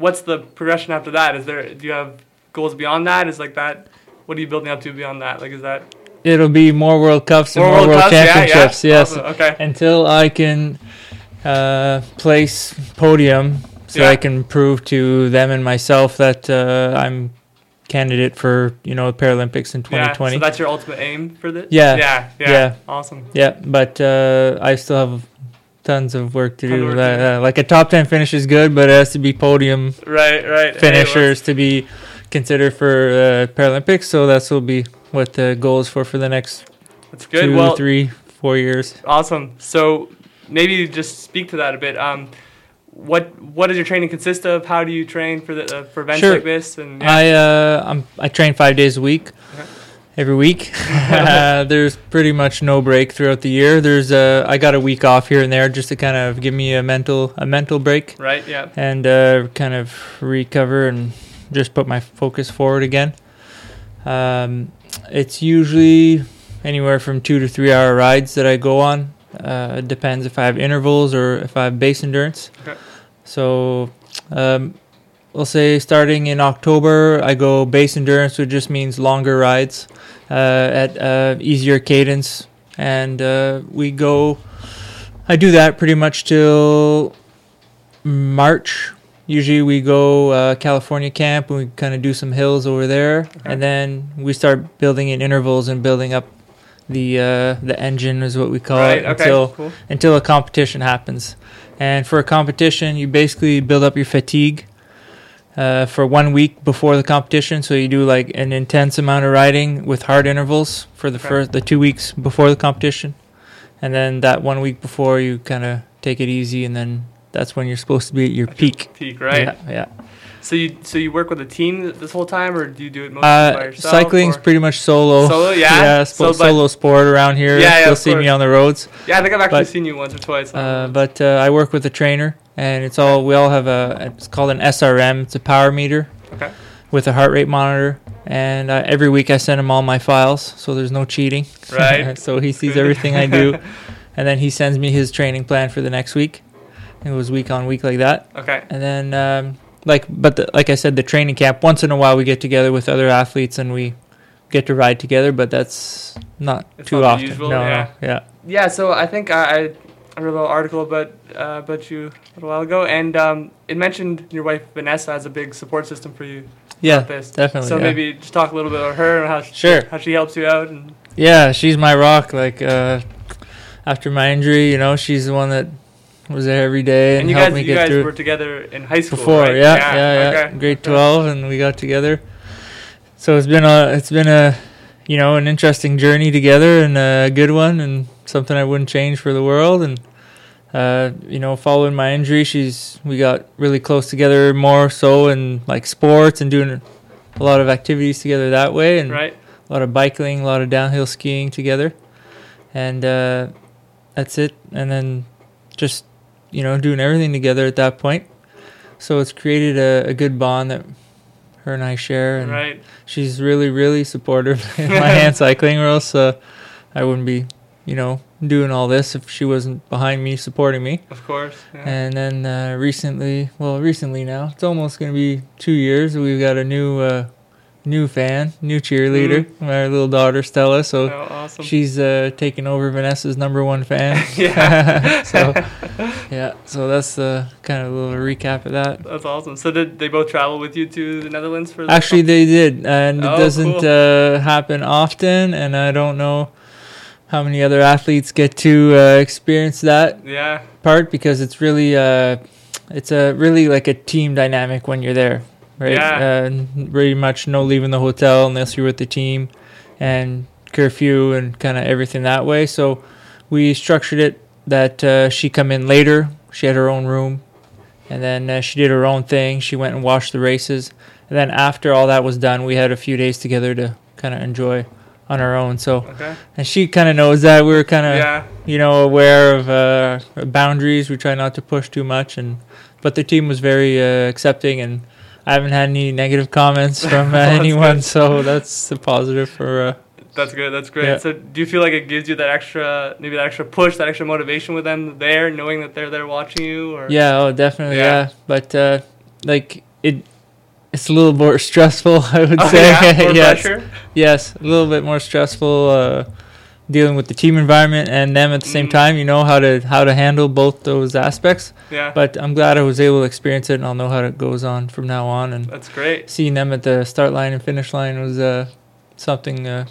what's 0.00 0.22
the 0.22 0.38
progression 0.38 0.92
after 0.92 1.10
that? 1.12 1.36
Is 1.36 1.44
there 1.46 1.74
do 1.74 1.86
you 1.86 1.92
have 1.92 2.10
goals 2.52 2.74
beyond 2.74 3.06
that? 3.06 3.28
Is 3.28 3.38
like 3.38 3.54
that? 3.54 3.86
What 4.26 4.36
are 4.38 4.40
you 4.40 4.46
building 4.48 4.68
up 4.74 4.80
to 4.82 4.92
beyond 4.92 5.22
that? 5.22 5.40
Like 5.40 5.52
is 5.52 5.62
that 5.62 5.82
It'll 6.22 6.50
be 6.50 6.70
more 6.72 7.00
World 7.00 7.24
Cups 7.26 7.56
and 7.56 7.64
more 7.64 7.76
more, 7.78 7.86
World, 7.88 8.00
Cups? 8.02 8.10
Championships. 8.12 8.84
yeah. 8.84 8.90
Yes, 8.98 9.12
Awesome. 9.12 9.26
Okay. 9.34 9.56
until 9.58 10.06
I 10.06 10.28
can 10.28 10.78
uh, 11.44 12.02
place 12.18 12.74
podium, 12.96 13.58
so 13.86 14.00
Yeah. 14.02 14.10
I 14.10 14.16
can 14.16 14.44
prove 14.44 14.84
to 14.86 15.30
them 15.30 15.50
and 15.50 15.64
myself 15.64 16.16
that 16.18 16.50
uh, 16.50 16.94
I'm 16.96 17.30
candidate 17.88 18.36
for 18.36 18.74
you 18.84 18.94
know 18.94 19.12
Paralympics 19.12 19.74
in 19.74 19.80
Yeah. 19.80 20.12
2020. 20.14 20.36
So 20.36 20.40
that's 20.40 20.58
your 20.58 20.68
ultimate 20.68 20.98
aim 21.00 21.30
for 21.40 21.50
this. 21.50 21.66
Yeah. 21.70 21.96
Yeah. 21.96 22.28
Yeah. 22.38 22.50
Yeah. 22.50 22.74
Awesome. 22.88 23.24
yeah, 23.32 23.52
but 23.64 24.00
uh, 24.00 24.58
I 24.60 24.74
still 24.76 24.96
have 25.04 25.26
tons 25.84 26.14
of 26.14 26.34
work 26.34 26.58
to 26.58 26.68
do. 26.68 26.86
work 26.86 26.98
Uh, 26.98 27.00
uh, 27.00 27.40
like 27.40 27.58
a 27.58 27.62
top 27.62 27.90
10 27.90 28.06
finish 28.06 28.34
is 28.34 28.46
good, 28.46 28.74
but 28.74 28.88
it 28.88 28.92
has 28.92 29.12
to 29.12 29.18
be 29.18 29.32
podium 29.32 29.94
Right. 30.06 30.46
Right. 30.46 30.74
Hey, 30.74 30.80
finishers 30.80 31.40
to 31.42 31.54
be 31.54 31.86
considered 32.30 32.74
for 32.74 33.08
uh, 33.10 33.46
Paralympics. 33.54 34.04
So 34.04 34.26
that's 34.26 34.50
will 34.50 34.60
be 34.60 34.84
what 35.10 35.32
the 35.34 35.56
goal 35.58 35.80
is 35.80 35.88
for 35.88 36.04
for 36.04 36.18
the 36.18 36.28
next 36.28 36.64
that's 37.10 37.26
good. 37.26 37.42
two, 37.42 37.56
well, 37.56 37.76
three, 37.76 38.08
four 38.08 38.56
years. 38.56 38.94
Awesome. 39.04 39.54
So 39.58 40.08
maybe 40.48 40.86
just 40.88 41.20
speak 41.20 41.48
to 41.50 41.56
that 41.56 41.74
a 41.74 41.78
bit. 41.78 41.96
Um, 41.98 42.30
what 42.92 43.40
what 43.40 43.68
does 43.68 43.76
your 43.76 43.86
training 43.86 44.08
consist 44.08 44.44
of? 44.44 44.66
How 44.66 44.84
do 44.84 44.92
you 44.92 45.04
train 45.04 45.40
for 45.40 45.54
the 45.54 45.64
uh, 45.64 45.84
for 45.84 46.02
events 46.02 46.20
Sure. 46.20 46.34
like 46.34 46.44
this? 46.44 46.78
And 46.78 47.02
yeah. 47.02 47.16
I 47.16 47.30
uh, 47.30 47.84
I'm, 47.86 48.06
I 48.18 48.28
train 48.28 48.54
five 48.54 48.76
days 48.76 48.96
a 48.96 49.00
week. 49.00 49.30
Every 50.16 50.34
week, 50.34 50.72
uh, 50.90 51.64
there's 51.64 51.96
pretty 51.96 52.32
much 52.32 52.62
no 52.62 52.82
break 52.82 53.12
throughout 53.12 53.42
the 53.42 53.48
year. 53.48 53.80
There's 53.80 54.10
uh, 54.10 54.44
I 54.46 54.58
got 54.58 54.74
a 54.74 54.80
week 54.80 55.04
off 55.04 55.28
here 55.28 55.42
and 55.42 55.52
there 55.52 55.68
just 55.68 55.88
to 55.90 55.96
kind 55.96 56.16
of 56.16 56.40
give 56.40 56.52
me 56.52 56.74
a 56.74 56.82
mental 56.82 57.32
a 57.36 57.46
mental 57.46 57.78
break 57.78 58.16
right. 58.18 58.46
Yeah. 58.46 58.68
and 58.74 59.06
uh, 59.06 59.46
kind 59.54 59.72
of 59.72 59.94
recover 60.20 60.88
and 60.88 61.12
just 61.52 61.74
put 61.74 61.86
my 61.86 62.00
focus 62.00 62.50
forward 62.50 62.82
again. 62.82 63.14
Um, 64.04 64.72
it's 65.10 65.42
usually 65.42 66.24
anywhere 66.64 66.98
from 66.98 67.20
two 67.20 67.38
to 67.38 67.46
three 67.48 67.72
hour 67.72 67.94
rides 67.94 68.34
that 68.34 68.46
I 68.46 68.56
go 68.56 68.80
on. 68.80 69.14
Uh, 69.38 69.76
it 69.78 69.86
depends 69.88 70.26
if 70.26 70.38
I 70.40 70.46
have 70.46 70.58
intervals 70.58 71.14
or 71.14 71.38
if 71.38 71.56
I 71.56 71.64
have 71.64 71.78
base 71.78 72.02
endurance. 72.02 72.50
Okay. 72.62 72.76
So, 73.24 73.90
um, 74.32 74.74
we'll 75.32 75.44
say 75.44 75.78
starting 75.78 76.26
in 76.26 76.40
October, 76.40 77.20
I 77.22 77.34
go 77.36 77.64
base 77.64 77.96
endurance, 77.96 78.38
which 78.38 78.48
just 78.48 78.70
means 78.70 78.98
longer 78.98 79.38
rides 79.38 79.86
at 80.34 80.96
uh, 80.98 81.36
easier 81.40 81.78
cadence, 81.78 82.46
and 82.78 83.20
uh, 83.20 83.62
we 83.70 83.90
go. 83.90 84.38
I 85.28 85.36
do 85.36 85.52
that 85.52 85.78
pretty 85.78 85.94
much 85.94 86.24
till 86.24 87.14
March. 88.04 88.90
Usually 89.26 89.62
we 89.62 89.80
go 89.80 90.30
uh, 90.30 90.54
California 90.56 91.10
camp 91.10 91.50
and 91.50 91.58
we 91.58 91.70
kind 91.76 91.94
of 91.94 92.02
do 92.02 92.12
some 92.12 92.32
hills 92.32 92.66
over 92.66 92.86
there, 92.86 93.28
and 93.44 93.62
then 93.62 94.10
we 94.16 94.32
start 94.32 94.78
building 94.78 95.08
in 95.08 95.22
intervals 95.22 95.68
and 95.68 95.82
building 95.82 96.12
up 96.12 96.26
the 96.88 97.18
uh, 97.20 97.54
the 97.62 97.76
engine 97.78 98.22
is 98.24 98.36
what 98.36 98.50
we 98.50 98.58
call 98.58 98.78
right. 98.78 98.98
it 98.98 99.04
Okay. 99.04 99.22
until 99.24 99.48
cool. 99.48 99.72
until 99.88 100.16
a 100.16 100.20
competition 100.20 100.80
happens. 100.80 101.36
And 101.78 102.06
for 102.06 102.18
a 102.18 102.24
competition, 102.24 102.96
you 102.96 103.06
basically 103.06 103.60
build 103.60 103.84
up 103.84 103.96
your 103.96 104.04
fatigue 104.04 104.66
uh, 105.56 105.86
for 105.86 106.06
one 106.06 106.32
week 106.32 106.62
before 106.64 106.96
the 106.96 107.02
competition. 107.02 107.62
So 107.62 107.74
you 107.74 107.88
do 107.88 108.04
like 108.04 108.30
an 108.34 108.52
intense 108.52 108.98
amount 108.98 109.24
of 109.24 109.32
riding 109.32 109.84
with 109.86 110.02
hard 110.02 110.26
intervals 110.26 110.86
for 110.94 111.10
the 111.10 111.18
Okay. 111.18 111.28
first 111.28 111.52
the 111.52 111.60
two 111.60 111.78
weeks 111.78 112.12
before 112.12 112.50
the 112.50 112.56
competition, 112.56 113.14
and 113.82 113.92
then 113.94 114.20
that 114.20 114.42
one 114.42 114.60
week 114.60 114.80
before 114.80 115.20
you 115.20 115.38
kind 115.38 115.64
of 115.64 115.80
take 116.02 116.20
it 116.20 116.28
easy, 116.28 116.64
and 116.64 116.74
then 116.76 117.04
that's 117.32 117.54
when 117.56 117.66
you're 117.66 117.76
supposed 117.76 118.08
to 118.08 118.14
be 118.14 118.24
at 118.24 118.30
your 118.32 118.46
peak. 118.46 118.90
Peak. 118.94 119.20
Right. 119.20 119.42
Yeah. 119.44 119.56
yeah. 119.68 119.86
So 120.42 120.56
you 120.56 120.76
so 120.82 120.96
you 120.98 121.12
work 121.12 121.28
with 121.28 121.40
a 121.40 121.44
team 121.44 121.92
this 121.98 122.12
whole 122.12 122.24
time, 122.26 122.56
or 122.56 122.66
do 122.66 122.82
you 122.82 122.90
do 122.90 123.04
it 123.04 123.12
mostly 123.12 123.20
by 123.22 123.52
Uh, 123.54 123.64
yourself? 123.66 123.92
cycling's 123.94 124.36
or- 124.36 124.40
pretty 124.40 124.58
much 124.58 124.80
solo. 124.80 125.28
Solo, 125.28 125.50
yeah? 125.50 125.82
Yeah, 125.82 126.04
So, 126.04 126.32
solo 126.32 126.66
sport 126.66 127.06
around 127.06 127.36
here. 127.36 127.58
Yeah, 127.58 127.80
yeah, 127.80 127.86
You'll 127.86 127.96
see 127.96 128.14
me 128.14 128.26
on 128.28 128.40
the 128.40 128.48
roads. 128.48 128.88
yeah, 129.06 129.18
I 129.18 129.22
think 129.22 129.34
I've 129.34 129.40
actually 129.42 129.60
but- 129.60 129.68
seen 129.68 129.84
you 129.84 129.96
once 129.96 130.14
or 130.14 130.18
twice. 130.18 130.54
Uh, 130.54 130.88
but 130.90 131.20
uh, 131.20 131.38
I 131.46 131.50
work 131.50 131.72
with 131.72 131.84
a 131.84 131.90
trainer, 131.90 132.36
and 132.56 132.84
it's 132.84 132.98
all 132.98 133.24
we 133.24 133.34
all 133.34 133.50
have 133.50 133.66
a. 133.66 134.12
It's 134.16 134.28
called 134.28 134.50
an 134.50 134.60
SRM. 134.60 135.22
It's 135.22 135.34
a 135.34 135.40
power 135.40 135.70
meter 135.70 136.08
okay. 136.32 136.50
with 136.90 137.06
a 137.06 137.12
heart 137.12 137.32
rate 137.32 137.48
monitor, 137.48 138.00
and 138.26 138.70
uh, 138.70 138.82
every 138.86 139.10
week 139.10 139.28
I 139.30 139.36
send 139.36 139.60
him 139.60 139.70
all 139.70 139.82
my 139.82 139.98
files, 139.98 140.54
so 140.56 140.74
there's 140.74 140.92
no 140.92 141.04
cheating. 141.04 141.46
Right. 141.70 142.18
so 142.26 142.40
he 142.40 142.52
sees 142.52 142.76
everything 142.78 143.14
I 143.14 143.26
do, 143.26 143.58
and 144.16 144.26
then 144.26 144.38
he 144.38 144.48
sends 144.48 144.78
me 144.78 144.90
his 144.90 145.10
training 145.10 145.44
plan 145.44 145.68
for 145.68 145.82
the 145.82 145.90
next 145.90 146.14
week. 146.14 146.42
It 147.04 147.10
was 147.10 147.30
week 147.30 147.50
on 147.50 147.66
week 147.66 147.84
like 147.84 147.98
that, 147.98 148.30
Okay. 148.34 148.62
and 148.70 148.80
then 148.82 149.14
um, 149.14 149.58
like, 149.84 150.04
but 150.08 150.36
the, 150.36 150.48
like 150.54 150.70
I 150.70 150.74
said, 150.74 150.96
the 150.96 151.02
training 151.02 151.34
camp. 151.34 151.62
Once 151.62 151.82
in 151.82 151.90
a 151.90 151.96
while, 151.96 152.16
we 152.16 152.24
get 152.24 152.40
together 152.40 152.72
with 152.72 152.88
other 152.88 153.08
athletes 153.08 153.58
and 153.58 153.72
we 153.72 153.94
get 154.50 154.66
to 154.66 154.74
ride 154.74 154.98
together, 155.00 155.32
but 155.32 155.50
that's 155.50 156.16
not 156.38 156.66
It's 156.78 156.88
too 156.88 157.00
not 157.00 157.14
often. 157.14 157.26
usual, 157.28 157.48
no, 157.50 157.60
yeah. 157.60 157.90
no, 158.02 158.08
yeah. 158.08 158.20
Yeah. 158.46 158.68
So 158.68 158.92
I 158.92 159.06
think 159.06 159.30
I, 159.30 159.42
I 159.44 159.58
I 160.16 160.20
read 160.22 160.30
a 160.30 160.32
little 160.32 160.46
article 160.46 160.82
about 160.82 161.12
uh, 161.34 161.60
about 161.64 161.90
you 161.90 162.08
a 162.08 162.34
little 162.34 162.48
while 162.48 162.60
ago, 162.62 162.84
and 162.84 163.16
um, 163.16 163.50
it 163.68 163.76
mentioned 163.76 164.26
your 164.32 164.42
wife 164.42 164.62
Vanessa 164.74 165.12
has 165.12 165.24
a 165.24 165.30
big 165.30 165.54
support 165.54 165.86
system 165.86 166.12
for 166.12 166.24
you. 166.24 166.48
Yeah, 166.82 167.00
this. 167.00 167.30
definitely. 167.30 167.68
So 167.68 167.76
yeah. 167.76 167.82
maybe 167.82 168.14
just 168.14 168.32
talk 168.32 168.52
a 168.52 168.54
little 168.54 168.70
bit 168.70 168.80
about 168.80 168.96
her 168.96 169.20
and 169.20 169.28
how 169.28 169.42
she, 169.42 169.54
Sure. 169.54 169.84
how 169.90 169.98
she 169.98 170.12
helps 170.12 170.34
you 170.34 170.46
out 170.46 170.68
and 170.68 170.94
Yeah, 171.14 171.52
she's 171.52 171.76
my 171.76 171.94
rock. 171.94 172.32
Like 172.32 172.60
uh, 172.62 173.00
after 173.86 174.10
my 174.10 174.32
injury, 174.32 174.72
you 174.72 174.78
know, 174.78 174.96
she's 174.96 175.26
the 175.26 175.34
one 175.34 175.50
that 175.50 175.66
was 176.30 176.44
there 176.46 176.62
every 176.62 176.82
day 176.82 177.14
and, 177.14 177.22
and 177.22 177.30
you 177.30 177.36
helped 177.36 177.50
guys 177.50 177.54
me 177.54 177.60
you 177.60 177.66
get 177.66 177.74
guys 177.74 177.88
through. 177.88 178.04
were 178.04 178.12
together 178.12 178.62
in 178.62 178.84
high 178.84 179.00
school 179.00 179.18
Before, 179.18 179.42
right? 179.42 179.56
yeah, 179.56 179.76
yeah, 179.76 180.32
yeah, 180.32 180.46
okay. 180.46 180.58
grade 180.58 180.82
twelve, 180.82 181.26
and 181.26 181.48
we 181.48 181.58
got 181.58 181.76
together. 181.76 182.20
So 183.16 183.36
it's 183.36 183.46
been 183.46 183.64
a, 183.64 183.88
it's 183.88 184.10
been 184.10 184.28
a, 184.28 184.56
you 185.06 185.18
know, 185.18 185.36
an 185.36 185.46
interesting 185.46 185.98
journey 185.98 186.30
together 186.30 186.82
and 186.82 186.96
a 186.96 187.30
good 187.30 187.50
one, 187.50 187.80
and 187.80 188.06
something 188.24 188.56
I 188.56 188.64
wouldn't 188.64 188.88
change 188.88 189.20
for 189.20 189.32
the 189.32 189.42
world. 189.42 189.82
And 189.82 190.00
uh, 190.72 191.10
you 191.28 191.38
know, 191.38 191.56
following 191.56 191.94
my 191.94 192.12
injury, 192.12 192.44
she's 192.44 193.00
we 193.04 193.18
got 193.18 193.46
really 193.58 193.80
close 193.80 194.08
together 194.08 194.54
more 194.54 194.88
so 194.88 195.28
in 195.28 195.62
like 195.66 195.84
sports 195.84 196.40
and 196.40 196.50
doing 196.50 196.80
a 197.36 197.42
lot 197.42 197.60
of 197.60 197.68
activities 197.68 198.20
together 198.20 198.50
that 198.50 198.72
way, 198.72 199.00
and 199.00 199.10
right 199.10 199.36
a 199.68 199.72
lot 199.72 199.82
of 199.82 199.92
biking, 199.92 200.40
a 200.40 200.44
lot 200.44 200.60
of 200.60 200.68
downhill 200.68 201.06
skiing 201.06 201.48
together, 201.48 201.94
and 202.74 203.04
uh, 203.04 203.48
that's 204.14 204.36
it. 204.36 204.52
And 204.72 204.90
then 204.90 205.26
just 205.76 206.04
you 206.50 206.62
know, 206.62 206.78
doing 206.78 207.00
everything 207.00 207.32
together 207.32 207.66
at 207.66 207.76
that 207.76 207.98
point. 207.98 208.26
So 208.98 209.18
it's 209.18 209.32
created 209.32 209.78
a, 209.78 210.10
a 210.10 210.14
good 210.14 210.38
bond 210.38 210.70
that 210.70 210.84
her 211.64 211.74
and 211.74 211.84
I 211.84 211.94
share, 211.94 212.38
and 212.38 212.50
Right. 212.50 212.82
she's 213.04 213.40
really, 213.40 213.68
really 213.70 214.02
supportive 214.04 214.64
in 214.78 214.88
my 214.90 215.08
hand 215.08 215.36
cycling, 215.36 215.78
or 215.78 215.86
else 215.86 216.14
uh, 216.14 216.32
I 216.94 217.04
wouldn't 217.04 217.26
be, 217.26 217.46
you 217.84 217.94
know, 217.94 218.20
doing 218.46 218.70
all 218.70 218.88
this 218.88 219.14
if 219.14 219.28
she 219.28 219.44
wasn't 219.44 219.86
behind 219.90 220.24
me, 220.24 220.36
supporting 220.36 220.82
me. 220.82 221.00
Of 221.10 221.22
course. 221.26 221.54
Yeah. 221.74 221.82
And 221.86 222.14
then 222.14 222.46
uh, 222.46 222.76
recently, 222.78 223.50
well, 223.58 223.78
recently 223.80 224.24
now, 224.24 224.48
it's 224.52 224.62
almost 224.62 224.98
going 224.98 225.12
to 225.12 225.14
be 225.14 225.42
two 225.58 225.72
years. 225.72 226.16
We've 226.16 226.40
got 226.40 226.56
a 226.56 226.64
new, 226.64 227.00
uh, 227.00 227.26
new 227.84 228.06
fan, 228.06 228.52
new 228.60 228.78
cheerleader, 228.80 229.46
my 229.60 229.86
little 229.86 230.08
daughter 230.08 230.42
Stella. 230.42 230.84
So 230.84 231.08
oh, 231.08 231.26
awesome. 231.30 231.64
she's 231.64 231.98
uh, 231.98 232.30
taking 232.36 232.66
over 232.66 232.90
Vanessa's 232.90 233.36
number 233.36 233.64
one 233.64 233.84
fan. 233.84 234.16
Yeah. 234.36 235.22
so 235.24 235.52
yeah, 236.30 236.54
so 236.64 236.88
that's 236.88 237.14
the 237.16 237.48
kind 237.62 237.86
of 237.86 237.92
a 237.92 237.96
little 237.96 238.14
recap 238.24 238.66
of 238.66 238.72
that. 238.72 239.02
That's 239.02 239.24
awesome. 239.24 239.56
So 239.56 239.70
did 239.70 239.98
they 239.98 240.08
both 240.08 240.28
travel 240.30 240.58
with 240.58 240.76
you 240.76 240.86
to 240.86 241.22
the 241.22 241.30
Netherlands 241.30 241.72
for? 241.72 241.86
the 241.86 241.92
Actually, 241.92 242.22
they 242.22 242.44
did, 242.46 242.84
and 242.86 243.24
Oh, 243.24 243.34
it 243.34 243.38
doesn't 243.38 243.80
cool. 243.80 243.88
uh, 244.36 244.40
happen 244.40 244.82
often. 244.82 245.54
And 245.54 245.76
I 245.76 245.90
don't 245.92 246.16
know 246.18 246.50
how 247.28 247.42
many 247.42 247.62
other 247.62 247.80
athletes 247.80 248.32
get 248.32 248.56
to 248.58 248.94
uh, 248.96 249.16
experience 249.20 249.80
that 249.82 250.24
Yeah. 250.26 250.62
part 250.82 251.10
because 251.10 251.40
it's 251.40 251.60
really 251.60 251.96
uh, 251.96 252.36
it's 252.90 253.12
a 253.12 253.32
really 253.34 253.68
like 253.68 253.86
a 253.88 253.94
team 253.94 254.34
dynamic 254.34 254.88
when 254.88 255.00
you're 255.02 255.14
there, 255.14 255.42
right? 255.80 255.92
Yeah. 255.94 256.48
Uh, 256.48 256.86
pretty 256.92 257.14
much 257.14 257.48
no 257.48 257.64
leaving 257.64 257.90
the 257.90 257.98
hotel 257.98 258.46
unless 258.46 258.76
you're 258.76 258.86
with 258.86 258.98
the 258.98 259.06
team, 259.06 259.48
and 259.98 260.46
curfew 260.72 261.32
and 261.32 261.58
kind 261.58 261.76
of 261.76 261.84
everything 261.84 262.22
that 262.22 262.46
way. 262.46 262.66
So 262.66 263.02
we 263.48 263.74
structured 263.74 264.20
it 264.20 264.40
that 264.68 265.02
uh, 265.02 265.28
she 265.30 265.50
come 265.50 265.72
in 265.72 265.88
later. 265.88 266.28
She 266.52 266.66
had 266.66 266.76
her 266.76 266.88
own 266.88 267.06
room, 267.06 267.42
and 268.08 268.22
then 268.22 268.48
uh, 268.48 268.60
she 268.60 268.78
did 268.80 268.90
her 268.90 269.04
own 269.04 269.24
thing. 269.24 269.58
She 269.60 269.74
went 269.74 269.94
and 269.96 270.04
watched 270.04 270.32
the 270.32 270.38
races, 270.40 270.92
and 271.28 271.36
then 271.36 271.50
after 271.50 271.92
all 271.92 272.06
that 272.08 272.22
was 272.22 272.38
done, 272.38 272.64
we 272.64 272.76
had 272.76 272.92
a 272.92 272.96
few 272.96 273.16
days 273.16 273.38
together 273.38 273.74
to 273.74 273.96
kind 274.16 274.34
of 274.34 274.42
enjoy 274.42 274.84
on 275.28 275.40
our 275.40 275.56
own. 275.56 275.78
So 275.78 275.98
Okay. 275.98 276.34
and 276.56 276.66
she 276.66 276.88
kind 276.88 277.08
of 277.08 277.14
knows 277.16 277.42
that 277.42 277.64
we 277.64 277.72
were 277.72 277.84
kind 277.84 278.04
of 278.04 278.16
Yeah. 278.16 278.42
you 278.66 278.78
know, 278.78 279.04
aware 279.04 279.54
of 279.56 279.68
uh, 279.70 280.18
boundaries. 280.46 281.08
We 281.08 281.16
try 281.16 281.34
not 281.36 281.54
to 281.54 281.62
push 281.62 281.88
too 281.88 282.02
much, 282.04 282.36
and 282.36 282.58
but 283.00 283.14
the 283.14 283.24
team 283.24 283.48
was 283.48 283.60
very 283.60 284.00
uh, 284.00 284.28
accepting, 284.28 284.80
and 284.80 285.00
I 285.46 285.52
haven't 285.54 285.72
had 285.72 285.88
any 285.88 286.12
negative 286.12 286.50
comments 286.50 287.04
from 287.04 287.34
uh, 287.34 287.38
anyone, 287.60 287.96
good. 287.96 288.04
so 288.04 288.42
that's 288.42 288.90
a 288.92 288.96
positive 288.96 289.48
for. 289.50 289.82
Uh, 289.88 289.94
That's 290.34 290.54
good. 290.54 290.70
That's 290.70 290.90
great. 290.90 291.06
Yeah. 291.06 291.18
So 291.18 291.32
do 291.32 291.60
you 291.60 291.66
feel 291.66 291.80
like 291.82 291.92
it 291.92 292.06
gives 292.08 292.28
you 292.28 292.36
that 292.36 292.48
extra, 292.48 293.16
maybe 293.18 293.36
that 293.36 293.46
extra 293.46 293.64
push, 293.64 293.96
that 293.96 294.08
extra 294.08 294.24
motivation 294.26 294.74
with 294.74 294.84
them 294.84 295.18
there, 295.18 295.50
knowing 295.50 295.80
that 295.80 295.94
they're 295.94 296.10
there 296.10 296.26
watching 296.26 296.64
you? 296.64 296.94
Or 296.96 297.08
yeah, 297.10 297.38
oh, 297.40 297.52
definitely, 297.52 297.96
Yeah. 297.96 298.28
yeah. 298.28 298.30
But 298.46 298.74
uh, 298.74 299.00
like 299.44 299.82
it, 300.02 300.22
it's 300.92 301.08
a 301.08 301.12
little 301.12 301.32
more 301.32 301.58
stressful, 301.70 302.22
I 302.32 302.44
would 302.44 302.60
Oh, 302.60 302.68
say. 302.68 302.82
yeah? 302.90 303.18
More 303.24 303.32
yes, 303.34 303.62
pressure. 303.62 303.90
yes, 304.14 304.54
a 304.54 304.62
little 304.62 304.88
bit 304.88 305.02
more 305.04 305.18
stressful. 305.20 305.90
Uh, 305.90 306.24
dealing 306.90 307.14
with 307.14 307.28
the 307.28 307.34
team 307.34 307.56
environment 307.56 308.08
and 308.08 308.36
them 308.36 308.50
at 308.52 308.62
the 308.62 308.68
same 308.68 308.86
Mm. 308.88 308.90
time, 308.90 309.16
you 309.16 309.24
know 309.24 309.44
how 309.44 309.58
to 309.60 309.80
how 309.86 310.04
to 310.04 310.12
handle 310.14 310.48
both 310.48 310.82
those 310.82 311.14
aspects. 311.14 311.72
Yeah. 311.90 312.10
But 312.14 312.36
I'm 312.42 312.54
glad 312.54 312.76
I 312.78 312.82
was 312.82 312.98
able 313.00 313.20
to 313.20 313.24
experience 313.26 313.70
it, 313.70 313.74
and 313.74 313.84
I'll 313.84 313.94
know 313.94 314.08
how 314.08 314.24
it 314.24 314.36
goes 314.38 314.64
on 314.64 314.88
from 314.88 315.06
now 315.06 315.26
on. 315.26 315.52
And 315.52 315.64
That's 315.66 315.88
great. 315.88 316.28
seeing 316.30 316.54
them 316.54 316.72
at 316.72 316.82
the 316.82 317.04
start 317.04 317.32
line 317.32 317.52
and 317.52 317.62
finish 317.62 317.92
line 317.94 318.20
was 318.20 318.38
uh, 318.38 318.66
something 319.16 319.66
uh, 319.66 319.84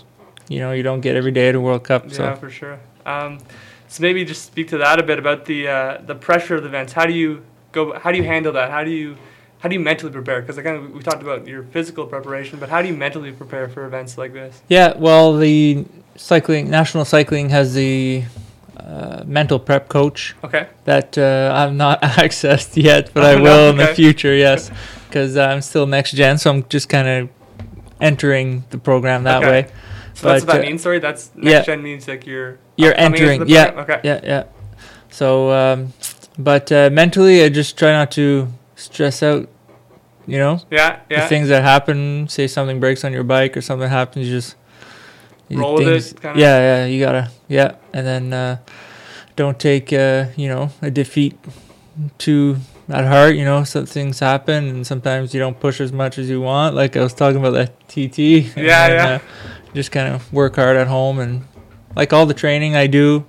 you 0.47 0.59
know 0.59 0.71
you 0.71 0.83
don't 0.83 1.01
get 1.01 1.15
every 1.15 1.31
day 1.31 1.49
at 1.49 1.55
a 1.55 1.59
World 1.61 1.83
Cup. 1.83 2.05
Yeah, 2.07 2.13
So 2.13 2.35
for 2.35 2.49
sure. 2.49 2.79
Um, 3.05 3.39
so 3.87 4.01
maybe 4.03 4.23
just 4.25 4.45
speak 4.45 4.67
to 4.69 4.77
that 4.79 4.99
a 4.99 5.03
bit 5.03 5.19
about 5.19 5.45
the 5.45 5.67
uh, 5.67 5.97
the 6.05 6.15
pressure 6.15 6.55
of 6.55 6.63
the 6.63 6.69
events. 6.69 6.93
How 6.93 7.05
do 7.05 7.13
you 7.13 7.43
go? 7.71 7.97
How 7.97 8.11
do 8.11 8.17
you 8.17 8.23
handle 8.23 8.51
that? 8.53 8.69
How 8.71 8.83
do 8.83 8.91
you 8.91 9.15
how 9.59 9.67
do 9.69 9.75
you 9.75 9.79
mentally 9.81 10.11
prepare? 10.11 10.41
Because 10.41 10.57
I 10.57 10.61
kind 10.63 10.77
of 10.77 10.91
we 10.91 11.01
talked 11.01 11.21
about 11.21 11.47
your 11.47 11.63
physical 11.63 12.05
preparation, 12.05 12.59
but 12.59 12.69
how 12.69 12.81
do 12.81 12.87
you 12.87 12.95
mentally 12.95 13.31
prepare 13.31 13.67
for 13.67 13.85
events 13.85 14.17
like 14.17 14.33
this? 14.33 14.61
yeah, 14.67 14.93
well 14.97 15.37
the 15.37 15.85
cycling 16.19 16.69
national 16.69 17.05
cycling 17.05 17.49
has 17.49 17.73
the 17.73 18.23
uh, 18.77 19.23
mental 19.25 19.59
prep 19.59 19.87
coach 19.87 20.35
Okay. 20.43 20.67
that 20.85 21.17
uh, 21.17 21.51
I've 21.55 21.73
not 21.73 22.01
accessed 22.23 22.81
yet, 22.81 23.11
but 23.13 23.23
I 23.23 23.33
Oh, 23.33 23.37
no? 23.43 23.43
will 23.43 23.69
in 23.71 23.77
the 23.77 23.87
future. 23.87 24.35
Yes, 24.35 24.69
because 25.07 25.37
I'm 25.37 25.61
still 25.61 25.85
next 25.87 26.11
gen, 26.11 26.37
so 26.37 26.49
I'm 26.51 26.63
just 26.69 26.89
kind 26.89 27.07
of 27.07 27.29
entering 28.01 28.63
the 28.69 28.77
program 28.77 29.23
that 29.23 29.43
Okay. 29.43 29.49
way. 29.51 29.67
So 30.13 30.27
that's 30.27 30.43
But, 30.43 30.47
what 30.47 30.47
that 30.47 30.65
uh, 30.65 30.69
means. 30.69 30.81
Sorry, 30.83 30.99
that's 30.99 31.31
next 31.35 31.51
yeah. 31.51 31.61
gen 31.61 31.81
means 31.83 32.07
like 32.07 32.25
you're 32.25 32.57
You're 32.75 32.97
entering, 32.97 33.41
the 33.41 33.47
yeah. 33.47 33.71
Okay. 33.83 33.99
Yeah, 34.03 34.19
yeah. 34.23 34.43
So, 35.09 35.51
um, 35.51 35.93
but 36.37 36.71
uh, 36.71 36.89
mentally, 36.91 37.43
I 37.43 37.49
just 37.49 37.77
try 37.77 37.91
not 37.91 38.11
to 38.11 38.47
stress 38.75 39.23
out. 39.23 39.47
You 40.27 40.37
know, 40.37 40.61
Yeah. 40.69 40.99
Yeah. 41.09 41.21
the 41.23 41.27
things 41.27 41.47
that 41.49 41.63
happen. 41.63 42.27
Say 42.29 42.47
something 42.47 42.79
breaks 42.79 43.03
on 43.03 43.11
your 43.13 43.23
bike 43.23 43.57
or 43.57 43.61
something 43.61 43.89
happens, 43.89 44.27
you 44.27 44.31
just 44.37 44.55
Roll 45.57 45.75
with 45.75 45.85
things- 45.87 46.11
it, 46.11 46.21
kinda? 46.21 46.39
Yeah, 46.39 46.57
yeah. 46.59 46.85
You 46.85 47.03
gotta, 47.03 47.31
yeah, 47.47 47.75
and 47.93 48.05
then 48.05 48.33
uh, 48.33 48.57
don't 49.35 49.57
take 49.59 49.91
uh, 49.93 50.25
you 50.35 50.47
know 50.47 50.69
a 50.81 50.91
defeat 50.91 51.37
too 52.17 52.57
at 52.89 53.05
heart. 53.05 53.35
You 53.35 53.45
know, 53.45 53.63
some 53.63 53.85
things 53.85 54.19
happen, 54.19 54.67
and 54.67 54.85
sometimes 54.87 55.33
you 55.33 55.39
don't 55.39 55.59
push 55.59 55.81
as 55.81 55.91
much 55.91 56.17
as 56.17 56.29
you 56.29 56.41
want. 56.41 56.75
Like 56.75 56.95
I 56.97 57.01
was 57.01 57.13
talking 57.13 57.39
about 57.39 57.53
that 57.53 57.87
TT. 57.89 58.19
and 58.55 58.65
Yeah, 58.65 58.87
then, 58.89 58.91
yeah. 58.91 59.15
Uh, 59.15 59.19
just 59.73 59.91
kind 59.91 60.13
of 60.13 60.31
work 60.33 60.55
hard 60.55 60.77
at 60.77 60.87
home, 60.87 61.19
and 61.19 61.45
like 61.95 62.13
all 62.13 62.25
the 62.25 62.33
training 62.33 62.75
I 62.75 62.87
do, 62.87 63.25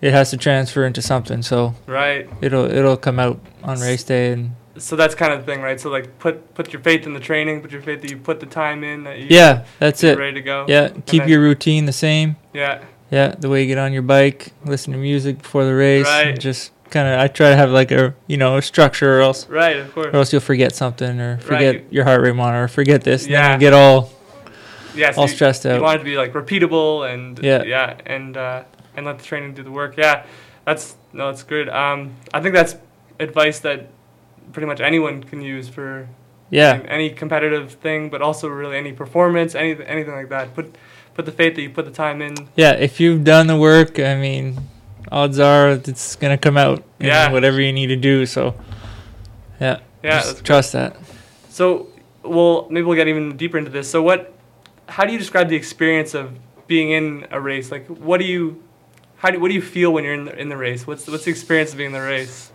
it 0.00 0.12
has 0.12 0.30
to 0.30 0.36
transfer 0.36 0.84
into 0.84 1.00
something. 1.02 1.42
So 1.42 1.74
Right. 1.86 2.28
it'll 2.40 2.64
it'll 2.70 2.96
come 2.96 3.18
out 3.18 3.40
on 3.62 3.80
race 3.80 4.04
day, 4.04 4.32
and 4.32 4.52
So 4.78 4.96
that's 4.96 5.14
kind 5.14 5.32
of 5.32 5.44
the 5.44 5.52
thing, 5.52 5.60
right? 5.62 5.78
So 5.78 5.90
like 5.90 6.18
put 6.18 6.54
put 6.54 6.72
your 6.72 6.80
faith 6.82 7.06
in 7.06 7.12
the 7.14 7.20
training, 7.20 7.60
put 7.60 7.70
your 7.72 7.82
faith 7.82 8.00
that 8.02 8.10
you 8.10 8.16
put 8.16 8.40
the 8.40 8.46
time 8.46 8.82
in, 8.84 9.04
that 9.04 9.18
you 9.18 9.26
yeah, 9.30 9.64
that's 9.78 10.02
you're 10.02 10.12
it. 10.12 10.18
ready 10.18 10.34
to 10.34 10.40
go. 10.42 10.64
Yeah, 10.68 10.88
keep 11.06 11.20
then- 11.22 11.28
your 11.28 11.40
routine 11.40 11.84
the 11.86 11.92
same. 11.92 12.36
Yeah. 12.52 12.82
Yeah, 13.10 13.34
the 13.38 13.50
way 13.50 13.60
you 13.60 13.66
get 13.68 13.76
on 13.76 13.92
your 13.92 14.00
bike, 14.02 14.52
listen 14.64 14.92
to 14.94 14.98
music 14.98 15.42
before 15.42 15.66
the 15.66 15.74
race, 15.74 16.06
and 16.08 16.30
Right. 16.30 16.38
just 16.40 16.72
kind 16.88 17.06
of. 17.06 17.20
I 17.20 17.28
try 17.28 17.50
to 17.50 17.56
have 17.56 17.68
like 17.70 17.90
a 17.90 18.14
you 18.26 18.38
know 18.38 18.56
a 18.56 18.62
structure, 18.62 19.18
or 19.18 19.20
else 19.20 19.46
Right. 19.50 19.76
Of 19.76 19.92
course. 19.92 20.06
or 20.06 20.16
else 20.16 20.32
you'll 20.32 20.40
forget 20.40 20.74
something, 20.74 21.20
or 21.20 21.36
forget 21.38 21.74
Right. 21.74 21.86
your 21.90 22.04
heart 22.04 22.22
rate 22.22 22.34
monitor, 22.34 22.64
or 22.64 22.68
forget 22.68 23.02
this, 23.04 23.24
and 23.24 23.32
Yeah. 23.32 23.52
you 23.52 23.60
get 23.60 23.74
all 23.74 24.10
Yeah. 24.94 25.10
So 25.12 25.20
all 25.22 25.26
you- 25.28 25.34
stressed 25.34 25.66
You 25.66 25.72
out. 25.72 25.82
want 25.82 25.96
it 25.96 25.98
to 25.98 26.04
be 26.04 26.16
like 26.16 26.32
repeatable 26.32 27.12
and 27.12 27.38
Yeah. 27.42 27.62
yeah, 27.64 27.94
and 28.06 28.34
uh, 28.38 28.62
and 28.96 29.04
let 29.04 29.18
the 29.18 29.24
training 29.24 29.52
do 29.52 29.62
the 29.62 29.70
work. 29.70 29.96
Yeah, 29.98 30.22
that's 30.64 30.94
no, 31.12 31.26
that's 31.26 31.42
good. 31.42 31.68
Um, 31.68 32.12
I 32.32 32.40
think 32.40 32.54
that's 32.54 32.76
advice 33.20 33.58
that 33.60 33.88
pretty 34.52 34.66
much 34.66 34.80
anyone 34.80 35.22
can 35.22 35.40
use 35.40 35.68
for 35.68 36.08
Yeah, 36.50 36.74
any, 36.74 36.88
any 36.88 37.10
competitive 37.10 37.72
thing, 37.72 38.10
but 38.10 38.20
also 38.22 38.48
really 38.48 38.76
any 38.76 38.92
performance, 38.92 39.54
any 39.54 39.72
anything 39.86 40.14
like 40.14 40.28
that. 40.30 40.54
Put 40.54 40.74
put 41.14 41.24
the 41.26 41.32
faith 41.32 41.54
that 41.56 41.62
you 41.62 41.70
put 41.70 41.84
the 41.84 41.90
time 41.92 42.20
in. 42.22 42.34
yeah. 42.56 42.72
If 42.72 42.98
you've 43.00 43.22
done 43.24 43.46
the 43.46 43.56
work, 43.56 43.98
I 43.98 44.14
mean, 44.16 44.58
odds 45.10 45.38
are 45.38 45.70
it's 45.72 46.16
gonna 46.16 46.38
come 46.38 46.56
out. 46.56 46.82
in 47.00 47.06
Yeah. 47.06 47.30
whatever 47.32 47.60
you 47.60 47.72
need 47.72 47.88
to 47.88 47.96
do. 47.96 48.24
So, 48.26 48.54
yeah, 49.60 49.78
Yeah, 50.02 50.10
just 50.16 50.26
that's 50.26 50.38
good. 50.40 50.46
trust 50.46 50.72
that. 50.72 50.96
So, 51.50 51.88
well, 52.22 52.66
maybe 52.70 52.84
we'll 52.86 52.96
get 52.96 53.08
even 53.08 53.36
deeper 53.36 53.58
into 53.58 53.70
this. 53.70 53.88
So, 53.90 54.02
what? 54.02 54.32
How 54.88 55.04
do 55.04 55.12
you 55.12 55.18
describe 55.18 55.48
the 55.48 55.56
experience 55.56 56.14
of 56.14 56.32
being 56.66 56.90
in 56.90 57.26
a 57.30 57.40
race? 57.40 57.70
Like, 57.70 57.86
what 57.88 58.18
do 58.20 58.26
you? 58.26 58.62
How 59.16 59.30
do 59.30 59.38
what 59.38 59.48
do 59.48 59.54
you 59.54 59.62
feel 59.62 59.92
when 59.92 60.04
you're 60.04 60.14
in 60.14 60.24
the, 60.24 60.34
in 60.38 60.48
the 60.48 60.56
race? 60.56 60.86
What's 60.86 61.06
what's 61.08 61.24
the 61.24 61.30
experience 61.30 61.70
of 61.72 61.76
being 61.78 61.92
in 61.94 61.98
the 62.00 62.00
race? 62.06 62.50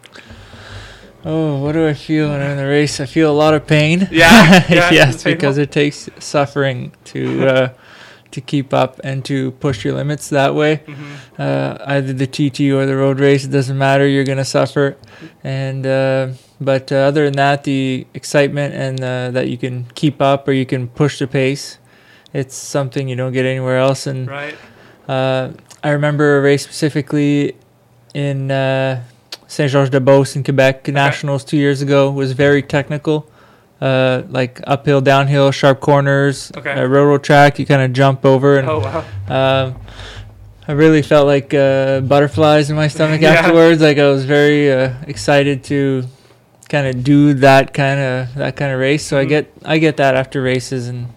Oh, 1.25 1.61
what 1.61 1.73
do 1.73 1.87
I 1.87 1.93
feel 1.93 2.29
when 2.29 2.41
I'm 2.41 2.51
in 2.51 2.57
the 2.57 2.67
race? 2.67 2.99
I 2.99 3.05
feel 3.05 3.29
a 3.31 3.35
lot 3.35 3.53
of 3.53 3.67
pain. 3.67 4.07
Yeah, 4.11 4.65
yeah, 4.69 4.91
yes, 4.91 5.23
because 5.23 5.57
it 5.57 5.71
takes 5.71 6.09
suffering 6.19 6.91
to 7.05 7.47
uh, 7.47 7.69
to 8.31 8.41
keep 8.41 8.73
up 8.73 8.99
and 9.03 9.25
to 9.25 9.51
push 9.51 9.83
your 9.83 9.93
limits 9.95 10.29
that 10.29 10.53
way. 10.55 10.81
hmm 10.85 11.15
Uh, 11.41 11.77
either 11.85 12.13
the 12.13 12.25
TT 12.27 12.71
or 12.73 12.85
the 12.87 12.95
road 12.95 13.19
race, 13.19 13.45
it 13.45 13.51
doesn't 13.51 13.77
matter. 13.77 14.07
You're 14.07 14.23
gonna 14.25 14.45
suffer, 14.45 14.95
and 15.43 15.85
uh, 15.85 16.29
but 16.59 16.91
uh, 16.91 16.95
other 17.09 17.25
than 17.25 17.35
that, 17.35 17.63
the 17.63 18.07
excitement 18.13 18.73
and 18.73 18.99
uh, 19.03 19.31
that 19.31 19.47
you 19.49 19.57
can 19.57 19.85
keep 19.95 20.21
up 20.21 20.47
or 20.47 20.51
you 20.53 20.65
can 20.65 20.87
push 20.87 21.19
the 21.19 21.27
pace, 21.27 21.77
it's 22.33 22.55
something 22.55 23.07
you 23.07 23.15
don't 23.15 23.33
get 23.33 23.45
anywhere 23.45 23.77
else. 23.77 24.07
And 24.07 24.27
Right. 24.27 24.57
uh, 25.07 25.51
I 25.83 25.89
remember 25.91 26.37
a 26.37 26.41
race 26.41 26.63
specifically 26.63 27.53
in 28.15 28.49
uh, 28.49 29.03
Saint 29.47 29.71
Georges 29.71 29.89
de 29.89 29.99
Beauce 29.99 30.35
in 30.35 30.43
Quebec 30.43 30.87
Nationals 30.89 31.43
two 31.43 31.57
years 31.57 31.81
ago. 31.81 32.11
Was 32.11 32.31
very 32.33 32.61
technical, 32.61 33.25
uh, 33.81 34.23
like 34.29 34.61
uphill, 34.67 35.01
downhill, 35.01 35.51
sharp 35.51 35.79
corners, 35.79 36.51
Okay. 36.57 36.71
a 36.71 36.87
railroad 36.87 37.23
track. 37.23 37.57
You 37.59 37.65
kind 37.65 37.81
of 37.81 37.93
jump 37.93 38.25
over, 38.25 38.57
and 38.59 38.67
Oh 38.69 38.79
wow. 38.79 39.03
um, 39.29 39.75
I 40.67 40.73
really 40.73 41.01
felt 41.01 41.27
like 41.27 41.53
uh, 41.53 42.01
butterflies 42.01 42.69
in 42.69 42.75
my 42.75 42.87
stomach 42.89 43.21
Yeah. 43.25 43.31
afterwards. 43.39 43.81
Like 43.81 43.97
I 43.97 44.07
was 44.09 44.25
very 44.25 44.69
uh, 44.71 44.93
excited 45.07 45.63
to 45.65 46.03
kind 46.67 46.85
of 46.87 47.01
do 47.05 47.33
that 47.35 47.73
kind 47.73 47.99
of 47.99 48.35
that 48.35 48.57
kind 48.57 48.73
of 48.73 48.79
race. 48.79 49.05
So 49.05 49.17
I 49.17 49.23
Mhm. 49.25 49.29
get 49.29 49.53
I 49.63 49.77
get 49.77 49.95
that 49.97 50.15
after 50.15 50.41
races, 50.41 50.89
and 50.89 51.07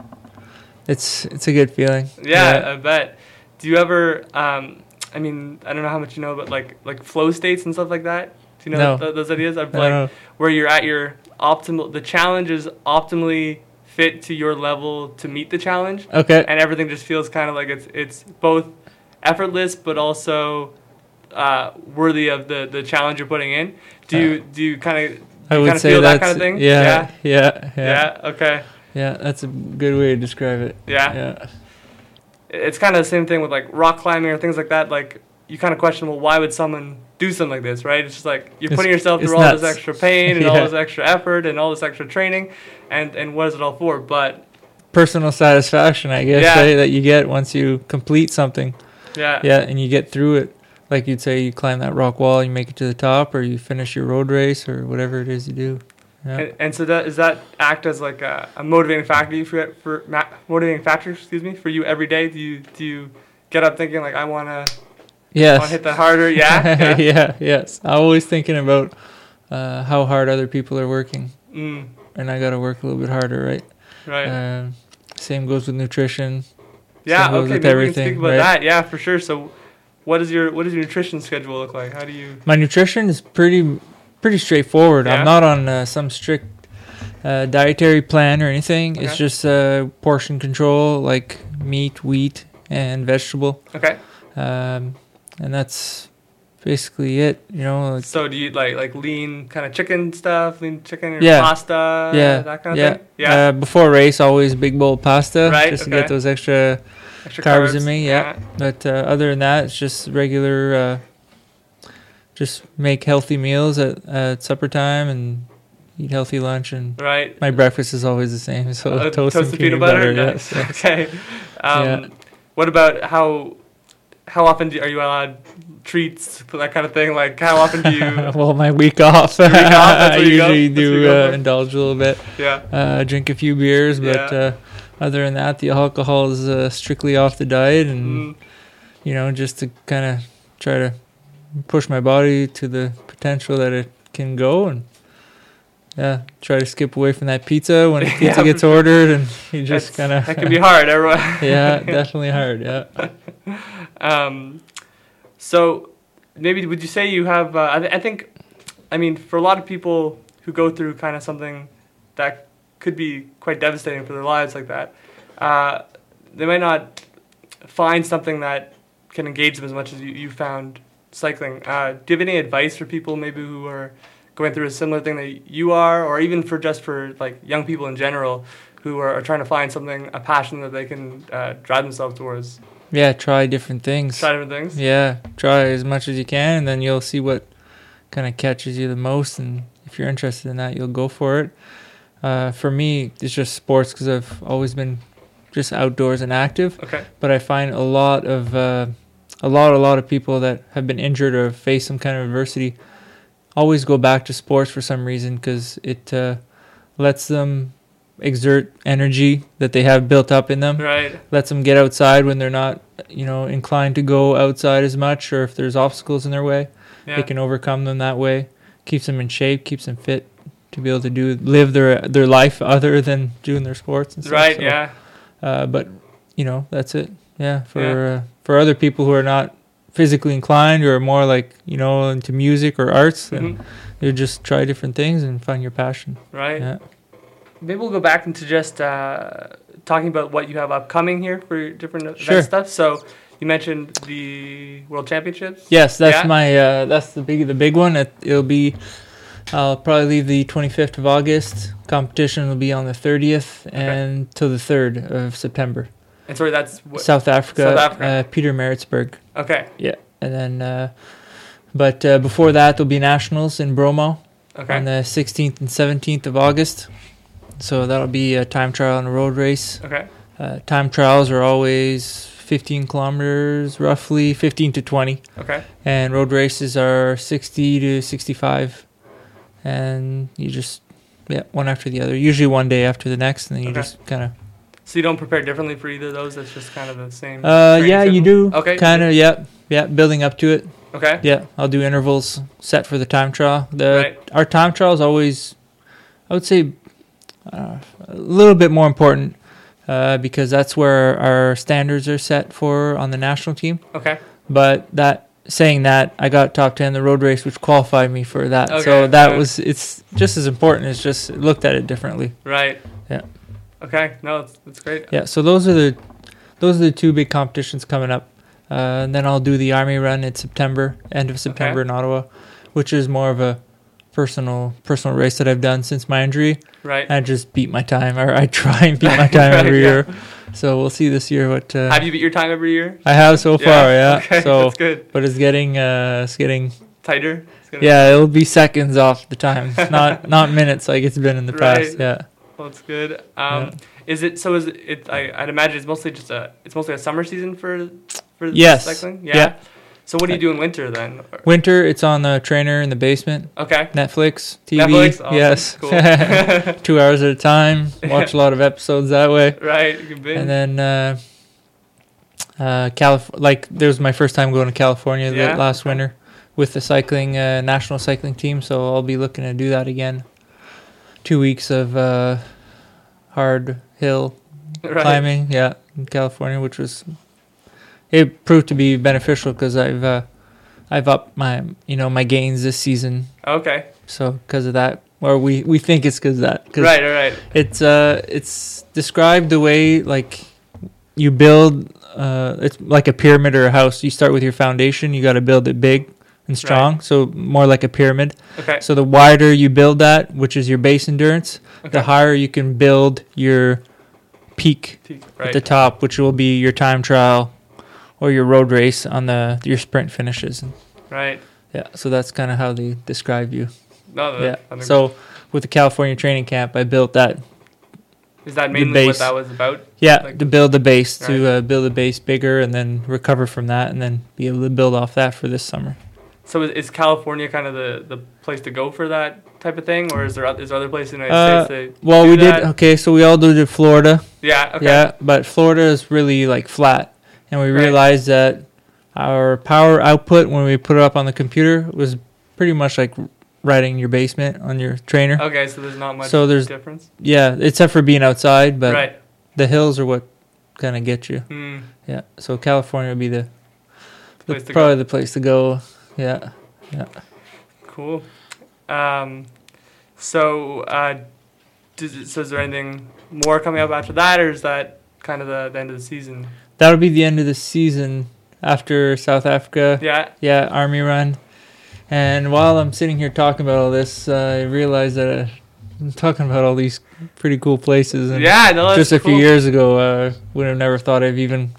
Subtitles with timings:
[0.86, 2.08] it's it's a good feeling.
[2.22, 3.18] Yeah, I bet.
[3.58, 4.22] Do you ever?
[4.32, 4.82] Um,
[5.14, 7.74] I mean, I don't know how much you know, but like like flow states and
[7.74, 8.34] stuff like that.
[8.62, 8.98] Do you know No.
[8.98, 9.56] th- those ideas?
[9.56, 10.08] Of like know.
[10.36, 11.92] where you're at your optimal.
[11.92, 16.44] The challenge is optimally fit to your level to meet the challenge, Okay.
[16.46, 18.66] and everything just feels kind of like it's it's both
[19.22, 20.74] effortless but also
[21.34, 23.74] uh, worthy of the the challenge you're putting in.
[24.08, 26.58] Do you do you kind of I would say feel that kind of thing?
[26.58, 27.10] Yeah, Yeah.
[27.22, 28.62] yeah, yeah, yeah,
[28.94, 29.12] Yeah.
[29.14, 30.76] That's a good way to describe it.
[30.86, 31.12] Yeah.
[31.14, 31.46] Yeah.
[32.50, 34.90] It's kind of the same thing with like rock climbing or things like that.
[34.90, 38.04] Like you kind of question, well, why would someone do something like this, right?
[38.04, 40.72] It's just like you're It's- putting yourself through all this extra pain and all this
[40.72, 42.52] extra effort and all this extra training,
[42.90, 43.98] and and what is it all for?
[44.00, 44.46] But
[44.92, 46.60] Personal satisfaction, I guess, Yeah.
[46.60, 48.74] right, that you get once you complete something.
[49.16, 50.56] yeah, Yeah, and you get through it.
[50.90, 53.42] Like you'd say, you climb that rock wall, you make it to the top, or
[53.42, 55.78] you finish your road race, or whatever it is you do.
[56.26, 56.38] Yeah.
[56.38, 60.04] And, and so that, does that act as like a, a motivating factor for for
[60.06, 62.28] ma- motivating factor, excuse me, for you every day?
[62.28, 63.10] Do you do you
[63.48, 64.66] get up thinking like I wanna
[65.34, 66.30] wanna hit that harder?
[66.30, 66.96] Yeah, yeah.
[66.98, 67.36] yeah.
[67.40, 67.80] Yes.
[67.84, 68.92] I'm always thinking about
[69.50, 73.00] uh, how hard other people are working, Mm, and I got to work a little
[73.00, 73.64] bit harder, right?
[74.06, 74.28] right.
[74.28, 74.74] Um,
[75.16, 76.44] same goes with nutrition.
[77.04, 77.26] yeah.
[77.26, 77.40] same Okay.
[77.42, 78.36] with Maybe we can everything, speak about right?
[78.36, 78.62] that.
[78.62, 79.18] Yeah, for sure.
[79.18, 79.50] So,
[80.04, 81.92] what is your what does your nutrition schedule look like?
[81.94, 82.36] How do you?
[82.44, 83.80] My nutrition is pretty
[84.20, 85.06] pretty straightforward.
[85.06, 85.14] Yeah?
[85.16, 86.46] I'm not on uh, some strict
[87.24, 88.96] uh, dietary plan or anything.
[88.96, 93.98] It's just uh, portion control, like meat, wheat, and vegetable, Okay.
[94.36, 94.94] um,
[95.38, 96.08] and that's
[96.64, 97.44] basically it.
[97.52, 101.20] You know, So do you like like lean kind of chicken stuff, lean chicken or
[101.22, 101.40] Yeah.
[101.40, 102.92] pasta, yeah, that kind of yeah.
[102.94, 103.06] thing?
[103.18, 103.34] Yeah.
[103.48, 106.80] Uh, before race, always big bowl of pasta, Right, just to get those extra
[107.26, 108.38] Extra carbs in me, yeah.
[108.56, 110.98] But uh, other than that, it's just regular.
[112.40, 115.44] Just make healthy meals at, at supper time and
[115.98, 116.72] eat healthy lunch.
[116.72, 117.38] And Right.
[117.38, 118.72] my breakfast is always the same.
[118.80, 120.10] So Uh, toast, and peanut, butter.
[120.12, 120.70] yes, yes.
[120.84, 121.02] Okay.
[121.62, 122.06] Um, Yeah.
[122.54, 123.56] What about how
[124.26, 125.36] how often do, are you allowed
[125.84, 127.14] treats that kind of thing?
[127.14, 128.30] Like how often do you?
[128.34, 130.48] well, my week off, week off, I where you go?
[130.48, 132.62] usually That's where you do uh, indulge a little bit, yeah.
[132.72, 134.38] uh, drink a few beers, but Yeah.
[134.38, 134.52] uh,
[135.04, 138.34] other than that, the alcohol is uh, strictly off the diet, and Mm,
[139.04, 140.16] you know, just to kind of
[140.58, 140.92] try to
[141.66, 144.84] push my body to the potential that it can go, and
[145.96, 149.28] yeah, try to skip away from that pizza when Yeah, pizza for gets ordered, and
[149.52, 150.88] you just kind of that can be hard.
[150.88, 151.18] Everyone.
[151.42, 152.62] yeah, definitely hard.
[152.62, 153.08] Yeah.
[154.00, 154.60] Um,
[155.38, 155.90] so
[156.36, 157.56] maybe would you say you have?
[157.56, 158.30] Uh, I, th- I think,
[158.90, 161.68] I mean, for a lot of people who go through kind of something
[162.16, 162.46] that
[162.78, 164.94] could be quite devastating for their lives like that,
[165.38, 165.82] uh,
[166.34, 167.04] they might not
[167.66, 168.74] find something that
[169.10, 170.80] can engage them as much as you, you found
[171.12, 171.62] cycling.
[171.66, 173.92] Uh, do you have any advice for people maybe who are
[174.34, 177.64] going through a similar thing that you are, or even for just for like young
[177.64, 178.44] people in general
[178.82, 182.16] who are, are trying to find something, a passion that they can uh, drive themselves
[182.16, 182.60] towards?
[182.92, 184.18] Yeah, try different things.
[184.18, 184.78] Try different things.
[184.78, 187.46] Yeah, try as much as you can, and then you'll see what
[188.10, 189.38] kind of catches you the most.
[189.38, 191.50] And if you're interested in that, you'll go for it.
[192.22, 194.98] Uh, for me, it's just sports because I've always been
[195.52, 196.82] just outdoors and active.
[196.82, 197.04] Okay.
[197.18, 198.86] But I find a lot of uh,
[199.42, 202.24] a lot, a lot of people that have been injured or face some kind of
[202.26, 202.76] adversity
[203.56, 206.36] always go back to sports for some reason because it uh,
[206.98, 207.72] lets them
[208.20, 211.18] exert energy that they have built up in them Right.
[211.30, 215.32] lets them get outside when they're not, you know, inclined to go outside as much,
[215.32, 216.68] or if there's obstacles in their way,
[217.06, 217.16] Yeah.
[217.16, 218.48] they can overcome them that way.
[218.84, 220.26] Keeps them in shape, keeps them fit
[220.72, 224.22] to be able to do live their their life other than doing their sports and
[224.24, 224.32] stuff.
[224.34, 224.56] right.
[224.56, 224.90] So, Yeah.
[225.42, 225.88] Uh, but
[226.36, 227.10] you know, that's it.
[227.38, 227.62] Yeah.
[227.62, 229.54] For Uh, for other people who are not
[229.92, 233.64] physically inclined or more like you know into music or arts, then Mhm.
[234.00, 236.16] you just try different things and find your passion.
[236.32, 236.60] Right.
[236.60, 236.78] Yeah.
[237.60, 239.48] Maybe we'll go back into just uh,
[239.84, 242.40] talking about what you have upcoming here for your different Sure.
[242.42, 242.68] stuff.
[242.68, 243.04] So
[243.40, 245.66] you mentioned the World Championships.
[245.68, 246.26] Yes, that's Yeah?
[246.26, 247.96] my uh, that's the big the big one.
[247.96, 248.74] It, it'll be
[249.52, 251.72] I'll probably leave the 25th of August.
[251.88, 255.88] Competition will be on the 30th and till the 3rd of September.
[256.30, 258.04] And sorry, that's what, South Africa, South Africa.
[258.06, 259.68] Uh, Pietermaritzburg, okay.
[259.78, 260.92] Yeah, and then uh,
[261.74, 264.18] but uh, before that there'll be nationals in Bromont
[264.58, 264.76] Okay.
[264.76, 266.88] on the 16th and 17th of August.
[267.60, 269.80] So that'll be a time trial and a road race.
[269.84, 270.06] okay.
[270.38, 275.22] Uh, time trials are always 15 kilometers, roughly 15 to 20.
[275.38, 275.62] Okay.
[275.84, 278.86] and road races are 60 to 65
[279.64, 280.82] and you just
[281.28, 283.80] yeah one after the other usually one day after the next and then you Okay.
[283.80, 284.30] just kind of
[284.90, 286.34] So you don't prepare differently for either of those.
[286.34, 287.44] That's just kind of the same.
[287.44, 288.76] uh yeah you do Okay.
[288.76, 291.20] kind of yeah yeah building up to it Okay.
[291.22, 294.18] yeah i'll do intervals set for the time trial the Right.
[294.32, 295.54] our time trial is always
[296.28, 296.72] i would say
[297.52, 299.36] uh, a little bit more important
[299.86, 304.18] uh, because that's where our standards are set for on the national team Okay.
[304.48, 308.22] but that saying that, I got top ten in the road race, which qualified me
[308.22, 308.70] for that.
[308.70, 309.38] Okay, so that okay.
[309.38, 310.86] was it's just as important.
[310.86, 312.32] It's just looked at it differently.
[312.44, 312.78] Right.
[313.08, 313.22] Yeah.
[313.82, 314.16] Okay.
[314.22, 315.06] No, that's, that's great.
[315.10, 315.24] Yeah.
[315.24, 315.96] So those are the
[316.58, 318.28] those are the two big competitions coming up.
[318.70, 322.24] Uh, and then I'll do the army run in September, end of September in Ottawa,
[322.72, 323.60] which is more of a
[324.12, 326.58] personal personal race that I've done since my injury.
[326.84, 327.10] Right.
[327.10, 329.86] I just beat my time, or I try and beat my time Right, every yeah.
[329.88, 330.06] year.
[330.52, 333.00] So we'll see this year what uh, Have you beat your time every year?
[333.06, 333.66] I have so far.
[333.90, 334.16] Yeah.
[334.24, 334.40] Okay.
[334.42, 335.10] So, that's good.
[335.12, 337.46] but it's getting uh, it's getting Tighter.
[337.72, 341.46] It's yeah, it'll be seconds off the time, not not minutes like it's been in
[341.46, 341.78] the Right.
[341.86, 341.98] past.
[341.98, 342.18] Yeah.
[342.60, 343.22] Well, that's good.
[343.38, 343.70] Um,
[344.06, 344.54] Is it so?
[344.54, 344.76] Is it?
[344.86, 346.52] it I, I'd imagine it's mostly just a.
[346.62, 347.88] It's mostly a summer season for
[348.36, 348.84] for Yes.
[348.84, 349.26] cycling.
[349.26, 349.56] Yeah.
[350.04, 351.22] So what do you do in winter then?
[351.46, 353.48] Winter, it's on the trainer in the basement.
[353.56, 353.88] Okay.
[353.94, 354.84] Netflix, TV.
[354.84, 355.24] Netflix?
[355.24, 355.34] Awesome.
[355.36, 355.76] Yes.
[355.80, 356.74] Cool.
[356.82, 357.92] Two hours at a time.
[358.02, 359.56] Watch a lot of episodes that way.
[359.62, 359.98] right.
[359.98, 360.38] You can binge.
[360.40, 361.18] And then uh,
[362.58, 366.14] uh, Calif- like there was my first time going to California Yeah, last winter
[366.56, 368.60] with the cycling uh, national cycling team.
[368.60, 370.24] So I'll be looking to do that again.
[371.24, 372.38] Two weeks of uh,
[373.30, 374.34] hard hill
[374.82, 375.02] right.
[375.02, 377.04] climbing, yeah, in California, which was
[378.10, 380.22] it proved to be beneficial because I've uh,
[380.90, 383.26] I've upped my you know my gains this season.
[383.46, 383.86] Okay.
[384.06, 386.64] So because of that, or we we think it's because of that.
[386.72, 387.02] 'cause Right.
[387.04, 387.34] All right.
[387.54, 390.40] it's uh it's described the way like
[391.16, 395.14] you build uh it's like a pyramid or a house you start with your foundation
[395.14, 396.10] you got to build it big
[396.50, 398.78] and strong so more like a pyramid Okay.
[398.80, 401.90] so the wider you build that which is your base endurance okay.
[401.90, 403.82] the higher you can build your
[404.56, 407.52] peak Peak, at the top which will be your time trial
[408.18, 410.64] or your road race on the your sprint finishes
[411.08, 411.40] Right.
[411.72, 413.68] yeah so that's kind of how they describe you
[414.12, 414.38] No.
[414.42, 415.14] Yeah so
[415.52, 417.38] with the california training camp i built that
[418.46, 419.84] is that mainly what that was about?
[419.98, 421.26] Yeah, Like- to build the base, Right.
[421.28, 424.62] to uh, build the base bigger, and then recover from that, and then be able
[424.62, 425.96] to build off that for this summer.
[426.50, 429.86] So is, is California kind of the, the place to go for that type of
[429.86, 431.98] thing, or is there is there other places in the United Uh, States?
[432.00, 432.56] That, Well, we that?
[432.56, 434.72] did okay, so we all did Florida, yeah.
[434.74, 434.84] Okay.
[434.86, 437.14] yeah, but Florida is really like flat,
[437.52, 437.82] and we Right.
[437.84, 438.64] realized that
[439.14, 442.16] our power output when we put it up on the computer was
[442.56, 443.14] pretty much like
[443.62, 445.38] riding your basement on your trainer.
[445.40, 445.68] Okay.
[445.68, 447.10] So there's not much So there's- difference.
[447.20, 449.12] Yeah, except for being outside, but right.
[449.54, 450.24] the hills are what
[450.78, 451.40] kind of get you.
[451.40, 451.78] Hmm.
[452.08, 453.46] Yeah, so California would be the,
[454.46, 454.72] the to go.
[454.72, 455.80] probably the place to go.
[456.20, 456.50] Yeah.
[456.92, 457.06] Yeah.
[457.86, 458.22] Cool.
[458.88, 459.46] Um,
[460.16, 461.20] so, uh,
[461.96, 465.48] does, so is there anything more coming up after that, or is that kind of
[465.48, 466.46] the, the end of the season?
[466.78, 468.26] That'll be the end of the season
[468.62, 469.98] after South Africa.
[470.02, 470.30] Yeah.
[470.40, 471.36] Yeah, Army Run.
[472.10, 475.46] And while I'm sitting here talking about all this, uh, I realized that uh,
[476.00, 477.00] I'm talking about all these
[477.36, 478.30] pretty cool places.
[478.30, 478.72] And Yeah.
[478.74, 478.86] No.
[478.88, 481.70] That's just a few years ago, uh, would have never thought I've even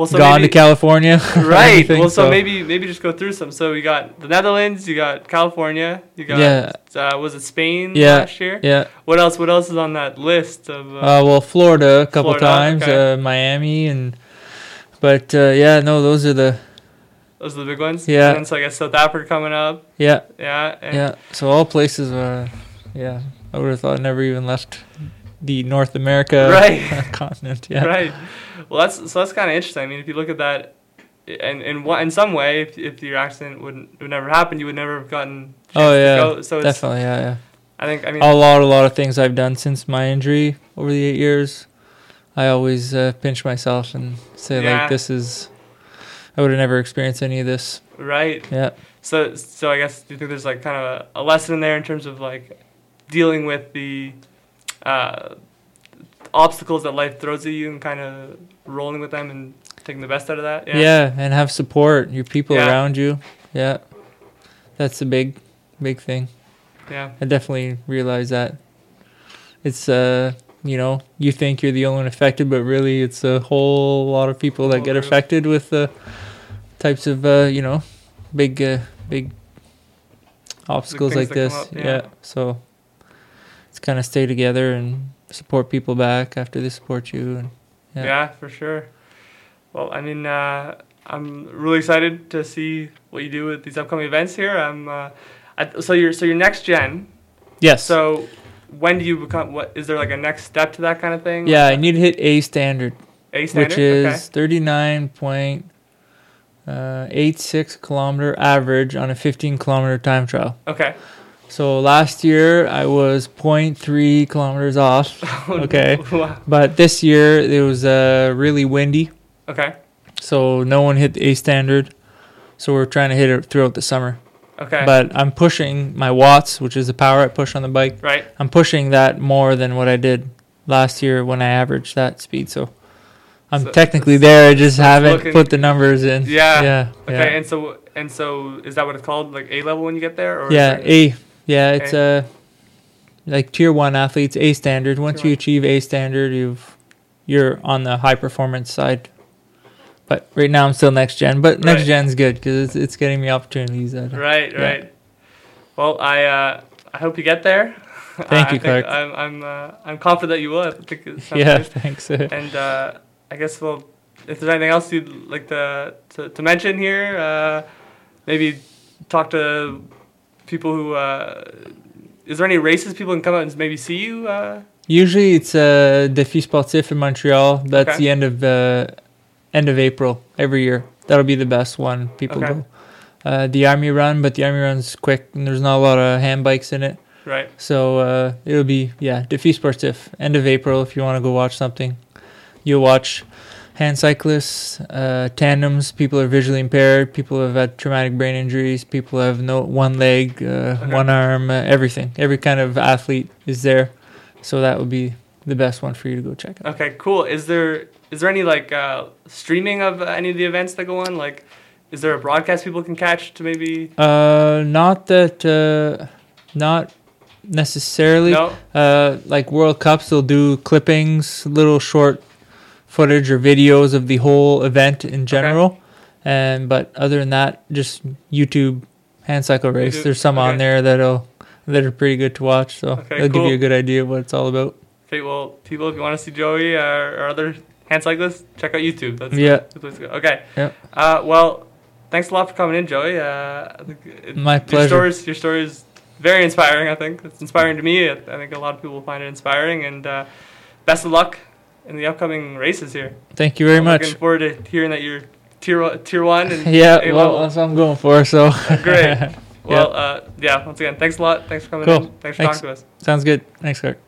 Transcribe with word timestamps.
Well, 0.00 0.06
so 0.06 0.16
gone 0.18 0.40
maybe, 0.40 0.48
to 0.48 0.52
California. 0.62 1.20
Right. 1.36 1.74
anything, 1.74 2.00
well, 2.00 2.08
so, 2.10 2.30
maybe 2.30 2.62
maybe 2.62 2.86
just 2.86 3.02
go 3.02 3.12
through 3.12 3.34
some. 3.34 3.50
So 3.52 3.72
we 3.72 3.82
got 3.82 4.18
the 4.18 4.28
Netherlands, 4.28 4.88
you 4.88 4.96
got 4.96 5.28
California, 5.28 6.02
you 6.16 6.24
got 6.24 6.38
Yeah. 6.38 6.72
uh, 6.94 7.18
was 7.18 7.34
it 7.34 7.42
Spain 7.42 7.92
Yeah. 7.94 8.16
last 8.24 8.40
year? 8.40 8.60
Yeah. 8.62 8.84
What 9.04 9.18
else? 9.20 9.38
What 9.38 9.50
else 9.50 9.68
is 9.68 9.76
on 9.76 9.92
that 10.00 10.16
list 10.18 10.70
of? 10.70 10.82
Uh, 10.94 10.98
Uh, 10.98 11.22
well, 11.28 11.40
Florida 11.42 12.00
a 12.00 12.06
couple 12.06 12.32
Florida, 12.32 12.46
times, 12.46 12.82
okay. 12.82 13.12
uh, 13.12 13.16
Miami, 13.18 13.88
and 13.88 14.16
but 15.00 15.34
uh, 15.34 15.52
yeah, 15.64 15.80
no, 15.80 16.00
those 16.02 16.24
are 16.24 16.32
the 16.34 16.56
those 17.38 17.56
are 17.56 17.60
the 17.64 17.70
big 17.72 17.80
ones. 17.80 18.08
yeah. 18.08 18.34
And 18.36 18.46
so 18.46 18.56
I 18.56 18.60
guess 18.60 18.76
South 18.76 18.94
Africa 18.94 19.26
coming 19.28 19.52
up. 19.52 19.84
yeah 19.98 20.20
Yeah. 20.38 20.76
And 20.82 20.94
yeah. 20.96 21.14
So 21.32 21.50
all 21.50 21.64
places 21.66 22.10
were 22.10 22.48
yeah. 22.94 23.20
I 23.52 23.58
would 23.58 23.70
have 23.70 23.80
thought 23.80 23.98
I 23.98 24.02
never 24.02 24.22
even 24.22 24.46
left 24.46 24.78
the 25.42 25.62
North 25.62 25.94
America 25.94 26.48
Right. 26.50 26.80
continent. 27.22 27.66
Yeah. 27.74 27.84
Right. 27.84 28.12
Well, 28.70 28.80
that's 28.80 29.10
so 29.10 29.18
that's 29.18 29.32
kind 29.32 29.50
of 29.50 29.56
interesting. 29.56 29.82
I 29.82 29.86
mean, 29.86 29.98
if 29.98 30.06
you 30.08 30.14
look 30.14 30.28
at 30.28 30.38
that, 30.38 30.76
and 31.26 31.60
in 31.60 31.82
what 31.82 32.00
in 32.02 32.10
some 32.10 32.32
way, 32.32 32.62
if, 32.62 32.78
if 32.78 33.02
your 33.02 33.16
accident 33.16 33.60
wouldn't 33.60 34.00
would 34.00 34.10
never 34.10 34.28
happen, 34.28 34.60
you 34.60 34.66
would 34.66 34.76
never 34.76 35.00
have 35.00 35.10
gotten. 35.10 35.54
Oh, 35.74 35.92
yeah, 35.92 36.16
go. 36.16 36.40
So 36.42 36.58
it's, 36.58 36.64
Definitely, 36.64 37.00
yeah, 37.00 37.20
yeah. 37.20 37.36
I 37.80 37.86
think 37.86 38.06
I 38.06 38.12
mean. 38.12 38.22
A 38.22 38.32
lot, 38.32 38.62
a 38.62 38.66
lot 38.66 38.86
of 38.86 38.94
things 38.94 39.18
I've 39.18 39.34
done 39.34 39.56
since 39.56 39.88
my 39.88 40.08
injury 40.08 40.56
over 40.76 40.90
the 40.90 41.02
eight 41.02 41.16
years. 41.16 41.66
I 42.36 42.46
always 42.46 42.94
uh, 42.94 43.12
pinch 43.20 43.44
myself 43.44 43.94
and 43.94 44.16
say 44.36 44.62
Yeah. 44.62 44.82
like, 44.82 44.88
"This 44.88 45.10
is." 45.10 45.48
I 46.36 46.42
would 46.42 46.52
have 46.52 46.58
never 46.58 46.78
experienced 46.78 47.22
any 47.22 47.40
of 47.40 47.46
this. 47.46 47.80
Right. 47.98 48.46
Yeah. 48.52 48.70
So 49.02 49.34
so 49.34 49.70
I 49.70 49.78
guess 49.78 50.02
do 50.02 50.14
you 50.14 50.18
think 50.18 50.28
there's 50.28 50.44
like 50.44 50.62
kind 50.62 50.76
of 50.76 50.84
a, 50.84 51.20
a 51.20 51.22
lesson 51.24 51.58
there 51.58 51.76
in 51.76 51.82
terms 51.82 52.06
of 52.06 52.20
like 52.20 52.60
dealing 53.08 53.46
with 53.46 53.72
the 53.72 54.12
uh, 54.84 55.34
obstacles 56.32 56.84
that 56.84 56.92
life 56.92 57.18
throws 57.18 57.44
at 57.46 57.52
you 57.52 57.70
and 57.70 57.80
kind 57.80 58.00
of 58.00 58.38
rolling 58.70 59.00
with 59.00 59.10
them 59.10 59.30
and 59.30 59.54
taking 59.84 60.00
the 60.00 60.08
best 60.08 60.30
out 60.30 60.38
of 60.38 60.44
that. 60.44 60.66
Yeah. 60.68 60.78
yeah 60.78 61.14
and 61.16 61.32
have 61.32 61.50
support. 61.50 62.10
Your 62.10 62.24
people 62.24 62.56
Yeah. 62.56 62.68
around 62.68 62.96
you. 62.96 63.18
Yeah, 63.52 63.78
that's 64.76 65.02
a 65.02 65.06
big, 65.06 65.36
big 65.82 66.00
thing. 66.00 66.28
Yeah. 66.90 67.10
I 67.20 67.24
definitely 67.24 67.78
realize 67.86 68.30
that. 68.30 68.56
It's 69.64 69.88
uh, 69.88 70.32
you 70.62 70.76
know, 70.76 71.00
you 71.18 71.32
think 71.32 71.62
you're 71.62 71.72
the 71.72 71.86
only 71.86 71.98
one 71.98 72.06
affected, 72.06 72.48
but 72.50 72.62
really 72.62 73.02
it's 73.02 73.24
a 73.24 73.40
whole 73.40 74.10
lot 74.10 74.28
of 74.28 74.38
people 74.38 74.68
that 74.68 74.84
get 74.84 74.92
group. 74.92 75.04
affected 75.04 75.46
with 75.46 75.70
the 75.70 75.90
types 76.78 77.06
of 77.06 77.24
uh, 77.24 77.48
you 77.50 77.62
know, 77.62 77.82
big 78.34 78.60
uh, 78.62 78.78
big 79.08 79.32
obstacles 80.68 81.14
like 81.14 81.28
this. 81.30 81.54
up, 81.54 81.72
yeah. 81.72 81.84
yeah. 81.84 82.06
So 82.22 82.60
it's 83.68 83.78
kind 83.78 83.98
of 83.98 84.04
stay 84.06 84.26
together 84.26 84.72
and 84.72 85.10
support 85.30 85.70
people 85.70 85.94
back 85.94 86.36
after 86.36 86.60
they 86.60 86.68
support 86.68 87.12
you 87.12 87.36
and 87.36 87.50
Yeah. 87.94 88.04
Yeah. 88.04 88.28
for 88.28 88.48
sure. 88.48 88.86
Well, 89.72 89.92
I 89.92 90.00
mean, 90.00 90.26
uh, 90.26 90.80
I'm 91.06 91.46
really 91.46 91.78
excited 91.78 92.30
to 92.30 92.44
see 92.44 92.90
what 93.10 93.22
you 93.22 93.30
do 93.30 93.46
with 93.46 93.64
these 93.64 93.78
upcoming 93.78 94.06
events 94.06 94.34
here. 94.36 94.56
I'm 94.56 94.88
uh, 94.88 95.10
I, 95.58 95.80
so 95.80 95.92
you're 95.92 96.12
so 96.12 96.24
your 96.24 96.36
next 96.36 96.62
gen. 96.62 97.08
yes. 97.60 97.84
So 97.84 98.28
when 98.78 98.98
do 98.98 99.04
you 99.04 99.16
become? 99.16 99.52
What 99.52 99.72
is 99.74 99.86
there 99.86 99.96
like 99.96 100.10
a 100.10 100.16
next 100.16 100.44
step 100.44 100.72
to 100.74 100.82
that 100.82 101.00
kind 101.00 101.14
of 101.14 101.22
thing? 101.22 101.46
yeah, 101.46 101.66
I 101.66 101.76
need 101.76 101.92
to 101.92 102.00
hit 102.00 102.16
A 102.18 102.40
standard. 102.40 102.94
A 103.32 103.46
standard. 103.46 103.70
which 103.70 103.78
is 103.78 104.28
thirty 104.28 104.60
nine 104.60 105.08
point 105.08 105.70
uh, 106.66 107.06
eight 107.10 107.38
six 107.38 107.76
kilometer 107.76 108.38
average 108.38 108.94
on 108.96 109.10
a 109.10 109.14
fifteen 109.14 109.58
kilometer 109.58 109.98
time 109.98 110.26
trial. 110.26 110.56
okay. 110.66 110.94
So 111.50 111.80
last 111.80 112.22
year 112.22 112.66
I 112.68 112.86
was 112.86 113.26
0.3 113.26 114.28
kilometers 114.28 114.76
off, 114.76 115.18
Okay. 115.50 115.96
Okay. 115.98 116.16
Wow. 116.18 116.36
but 116.46 116.76
this 116.76 117.02
year 117.02 117.40
it 117.40 117.60
was 117.62 117.84
uh, 117.84 118.32
really 118.36 118.64
windy, 118.64 119.10
Okay. 119.48 119.74
so 120.20 120.62
no 120.62 120.82
one 120.82 120.96
hit 120.96 121.14
the 121.14 121.22
A 121.24 121.34
standard. 121.34 121.92
So 122.56 122.72
we're 122.72 122.86
trying 122.86 123.10
to 123.10 123.16
hit 123.16 123.30
it 123.30 123.46
throughout 123.46 123.74
the 123.74 123.82
summer. 123.82 124.18
Okay. 124.60 124.82
But 124.86 125.16
I'm 125.16 125.32
pushing 125.32 125.96
my 125.96 126.10
watts, 126.10 126.60
which 126.60 126.76
is 126.76 126.86
the 126.86 126.94
power 126.94 127.20
I 127.20 127.28
push 127.28 127.54
on 127.56 127.62
the 127.62 127.68
bike. 127.68 127.98
right. 128.02 128.24
I'm 128.38 128.48
pushing 128.50 128.90
that 128.90 129.18
more 129.18 129.56
than 129.56 129.74
what 129.76 129.88
I 129.88 129.96
did 129.96 130.28
last 130.66 131.02
year 131.02 131.24
when 131.24 131.40
I 131.42 131.48
averaged 131.48 131.94
that 131.96 132.20
speed. 132.20 132.48
So 132.50 132.68
I'm 133.50 133.62
So- 133.64 133.70
technically 133.72 134.18
there. 134.18 134.50
I 134.50 134.54
just 134.54 134.76
so 134.76 134.82
haven't 134.82 135.12
looking- 135.12 135.32
put 135.32 135.48
the 135.50 135.58
numbers 135.58 136.04
in. 136.04 136.26
Yeah. 136.26 136.62
Yeah. 136.62 136.88
Okay. 137.08 137.12
Yeah. 137.14 137.36
And 137.38 137.46
so 137.46 137.78
and 137.96 138.12
so 138.12 138.60
is 138.62 138.74
that 138.76 138.84
what 138.86 138.94
it's 138.94 139.04
called? 139.04 139.32
Like 139.32 139.48
A 139.50 139.62
level 139.62 139.82
when 139.84 139.94
you 139.96 140.00
get 140.00 140.14
there? 140.16 140.42
Or 140.44 140.52
Yeah, 140.52 140.78
A. 140.84 141.14
Yeah, 141.50 141.72
it's 141.72 141.92
uh 141.94 142.22
like 143.26 143.52
tier 143.52 143.72
one 143.72 143.96
athletes, 143.96 144.36
A 144.36 144.52
standard. 144.52 144.98
Once 144.98 145.20
Tier 145.20 145.26
you 145.28 145.30
one. 145.32 145.34
achieve 145.34 145.64
A 145.64 145.80
standard, 145.80 146.32
you've 146.32 146.76
you're 147.26 147.60
on 147.62 147.84
the 147.84 147.96
high 147.98 148.14
performance 148.16 148.72
side. 148.72 149.08
But 150.06 150.28
right 150.34 150.50
now 150.50 150.66
I'm 150.66 150.72
still 150.72 150.90
next 150.90 151.16
gen. 151.16 151.40
But 151.40 151.60
next 151.60 151.82
Right. 151.82 151.86
gen's 151.86 152.14
good 152.14 152.34
because 152.36 152.56
it's, 152.64 152.76
it's 152.76 152.96
getting 152.96 153.20
me 153.20 153.28
opportunities. 153.30 153.92
That 153.92 154.12
Right. 154.12 154.52
Yeah. 154.52 154.62
Right. 154.62 154.94
Well, 155.76 156.00
I 156.00 156.24
uh, 156.24 156.60
I 156.92 156.98
hope 156.98 157.16
you 157.18 157.24
get 157.24 157.42
there. 157.42 157.74
Thank 158.28 158.52
you, 158.52 158.58
Clark. 158.60 158.84
I'm 158.86 159.12
I'm 159.14 159.36
uh, 159.44 159.74
I'm 159.84 159.98
confident 159.98 160.30
that 160.36 160.40
you 160.40 160.50
will. 160.50 160.62
I 160.62 160.70
think 160.72 161.06
it 161.06 161.30
yeah, 161.34 161.62
thanks. 161.62 162.10
And 162.10 162.54
uh, 162.54 162.98
I 163.30 163.36
guess 163.36 163.60
well, 163.60 163.84
if 164.26 164.40
there's 164.40 164.50
anything 164.50 164.70
else 164.70 164.92
you'd 164.92 165.08
like 165.34 165.46
to 165.48 165.94
to, 166.14 166.28
to 166.28 166.42
mention 166.42 166.76
here, 166.78 167.16
uh, 167.18 167.62
maybe 168.26 168.58
talk 169.08 169.30
to 169.30 169.80
people 170.50 170.74
who. 170.74 170.94
Uh, 170.94 171.44
is 172.26 172.38
there 172.38 172.46
any 172.46 172.58
races 172.58 172.94
people 172.94 173.14
can 173.14 173.22
come 173.22 173.34
out 173.34 173.42
and 173.42 173.56
maybe 173.56 173.76
see 173.76 173.96
you? 173.96 174.28
Uh, 174.28 174.62
Usually 174.86 175.34
it's 175.34 175.54
uh, 175.54 176.08
Défi 176.10 176.40
Sportif 176.46 176.90
in 176.90 176.98
Montreal. 176.98 177.58
That's 177.66 177.90
Okay. 177.90 177.98
the 177.98 178.08
end 178.10 178.22
of 178.24 178.42
uh, 178.44 178.86
end 179.54 179.68
of 179.68 179.78
April 179.78 180.20
every 180.38 180.62
year. 180.64 180.84
That'll 181.06 181.24
be 181.24 181.36
the 181.36 181.46
best 181.46 181.78
one. 181.78 182.08
People 182.18 182.42
Okay. 182.44 182.52
go. 182.54 182.64
Uh, 183.24 183.46
the 183.46 183.66
Army 183.66 183.90
Run, 183.90 184.22
but 184.22 184.34
the 184.34 184.44
Army 184.44 184.60
Run's 184.60 184.96
quick 184.96 185.28
and 185.34 185.46
there's 185.46 185.60
not 185.60 185.76
a 185.76 185.82
lot 185.88 185.98
of 185.98 186.20
hand 186.20 186.42
bikes 186.44 186.72
in 186.72 186.82
it. 186.82 186.96
right. 187.26 187.48
So 187.58 187.98
uh, 187.98 188.32
it'll 188.44 188.64
be 188.64 188.92
yeah, 188.98 189.24
Défi 189.28 189.52
Sportif, 189.54 190.08
end 190.18 190.36
of 190.36 190.46
April. 190.46 190.82
If 190.82 190.96
you 190.96 191.02
want 191.02 191.16
to 191.16 191.22
go 191.22 191.30
watch 191.32 191.56
something, 191.56 191.96
you'll 192.64 192.82
watch 192.82 193.24
hand 193.80 193.98
cyclists, 193.98 194.78
uh, 194.90 195.30
tandems. 195.36 195.90
People 195.90 196.20
are 196.20 196.26
visually 196.28 196.60
impaired. 196.60 197.14
People 197.14 197.40
have 197.40 197.54
had 197.54 197.78
traumatic 197.78 198.16
brain 198.18 198.34
injuries. 198.34 198.84
People 198.84 199.18
have 199.20 199.40
no 199.40 199.62
one 199.62 199.98
leg, 199.98 200.42
uh, 200.42 200.76
Okay. 200.82 200.92
one 200.92 201.08
arm, 201.08 201.50
uh, 201.50 201.62
everything. 201.76 202.12
Every 202.18 202.36
kind 202.36 202.60
of 202.60 202.76
athlete 202.76 203.28
is 203.46 203.62
there. 203.62 203.90
So 204.42 204.60
that 204.60 204.78
would 204.78 204.90
be 204.90 205.14
the 205.46 205.56
best 205.56 205.82
one 205.82 205.94
for 205.94 206.08
you 206.10 206.16
to 206.16 206.22
go 206.22 206.34
check 206.34 206.56
out. 206.62 206.74
Okay. 206.74 206.94
Cool. 206.98 207.24
Is 207.24 207.46
there 207.46 207.88
is 208.10 208.20
there 208.20 208.28
any 208.28 208.42
like 208.42 208.70
uh, 208.70 209.04
streaming 209.26 209.80
of 209.80 210.02
any 210.02 210.28
of 210.30 210.36
the 210.36 210.44
events 210.44 210.74
that 210.74 210.84
go 210.84 210.98
on? 210.98 211.16
Like, 211.16 211.44
is 211.90 212.02
there 212.02 212.12
a 212.12 212.18
broadcast 212.18 212.64
people 212.64 212.82
can 212.82 212.96
catch 212.96 213.32
to 213.34 213.42
maybe? 213.42 213.90
Uh, 213.96 214.62
not 214.66 215.06
that, 215.06 215.36
uh, 215.44 216.06
not 216.54 216.92
necessarily. 217.44 218.32
No. 218.32 218.52
Uh, 218.74 219.16
like 219.24 219.50
World 219.50 219.78
Cups, 219.80 220.10
they'll 220.10 220.22
do 220.40 220.58
clippings, 220.58 221.46
little 221.46 221.78
short 221.80 222.22
footage 222.90 223.30
or 223.30 223.38
videos 223.38 223.94
of 223.94 224.08
the 224.08 224.16
whole 224.16 224.64
event 224.64 225.04
in 225.04 225.24
general. 225.24 225.78
And 226.24 226.68
but 226.68 226.92
other 226.96 227.18
than 227.20 227.30
that, 227.30 227.62
just 227.70 228.02
YouTube 228.30 228.82
hand 229.22 229.44
cycle 229.44 229.70
race. 229.70 229.96
YouTube, 229.96 230.02
There's 230.02 230.20
some 230.20 230.38
on 230.38 230.58
there 230.58 230.82
that'll 230.82 231.26
that 231.66 231.84
are 231.84 231.92
pretty 231.92 232.16
good 232.16 232.34
to 232.34 232.44
watch. 232.44 232.76
So 232.80 232.88
Okay, 232.90 233.18
they'll 233.18 233.28
give 233.28 233.44
you 233.44 233.54
a 233.54 233.58
good 233.58 233.72
idea 233.72 234.02
of 234.02 234.08
what 234.08 234.20
it's 234.20 234.34
all 234.34 234.48
about. 234.48 234.76
Okay. 235.06 235.20
Well, 235.20 235.50
people, 235.64 235.88
if 235.88 235.94
you 235.94 236.00
want 236.02 236.18
to 236.18 236.22
see 236.24 236.30
Joey 236.32 236.76
uh, 236.76 236.82
or 236.82 237.28
other 237.28 237.54
hand 237.88 238.02
cyclists, 238.02 238.44
check 238.56 238.74
out 238.74 238.80
YouTube. 238.80 239.18
That's 239.20 239.34
Yeah. 239.34 239.60
the 239.72 239.80
place 239.80 239.94
to 239.94 240.00
go. 240.00 240.06
Okay. 240.18 240.42
Yeah. 240.56 240.72
Uh, 240.92 241.22
well, 241.24 241.66
thanks 242.10 242.30
a 242.30 242.34
lot 242.34 242.48
for 242.50 242.54
coming 242.56 242.76
in, 242.76 242.86
Joey. 242.88 243.18
Uh, 243.18 243.84
it, 244.04 244.36
My 244.36 244.54
Your 244.54 244.60
pleasure. 244.60 244.88
stories, 244.88 245.26
your 245.26 245.34
story 245.36 245.62
is 245.62 245.84
very 246.18 246.44
inspiring. 246.44 246.88
I 246.88 246.96
think 246.96 247.24
it's 247.24 247.40
inspiring 247.40 247.76
to 247.76 247.82
me. 247.82 248.08
I, 248.08 248.12
I 248.14 248.36
think 248.40 248.54
a 248.54 248.58
lot 248.58 248.74
of 248.74 248.82
people 248.82 248.96
will 248.96 249.08
find 249.12 249.22
it 249.22 249.26
inspiring. 249.26 249.84
And 249.84 250.06
uh, 250.06 250.24
best 250.86 251.04
of 251.04 251.12
luck 251.12 251.38
in 251.86 251.96
the 251.96 252.06
upcoming 252.06 252.56
races 252.56 252.92
here. 252.92 253.14
Thank 253.34 253.58
you 253.60 253.66
very 253.66 253.78
I'm 253.78 253.84
much. 253.84 254.02
Looking 254.02 254.18
forward 254.18 254.38
to 254.38 254.62
hearing 254.70 254.90
that 254.90 255.02
you're 255.02 255.22
tier 255.60 255.80
one- 255.82 256.02
tier 256.04 256.22
one 256.24 256.50
and 256.52 256.66
Yeah, 256.74 257.00
A 257.02 257.12
well, 257.12 257.38
that's 257.40 257.56
what 257.56 257.62
I'm 257.64 257.74
going 257.74 257.96
for. 257.96 258.24
So 258.24 258.50
Great. 258.82 259.18
Well, 259.62 259.92
uh, 259.94 260.22
yeah. 260.40 260.64
Once 260.66 260.80
again, 260.80 260.96
thanks 260.96 261.18
a 261.18 261.22
lot. 261.22 261.46
Thanks 261.46 261.64
for 261.66 261.70
coming 261.70 261.84
Cool. 261.86 261.96
in. 262.06 262.12
Thanks 262.20 262.36
for 262.38 262.42
Thanks. 262.44 262.58
talking 262.60 262.68
to 262.68 262.72
us. 262.72 262.84
sounds 262.98 263.24
good. 263.24 263.46
Thanks, 263.58 263.80
Kurt. 263.80 264.00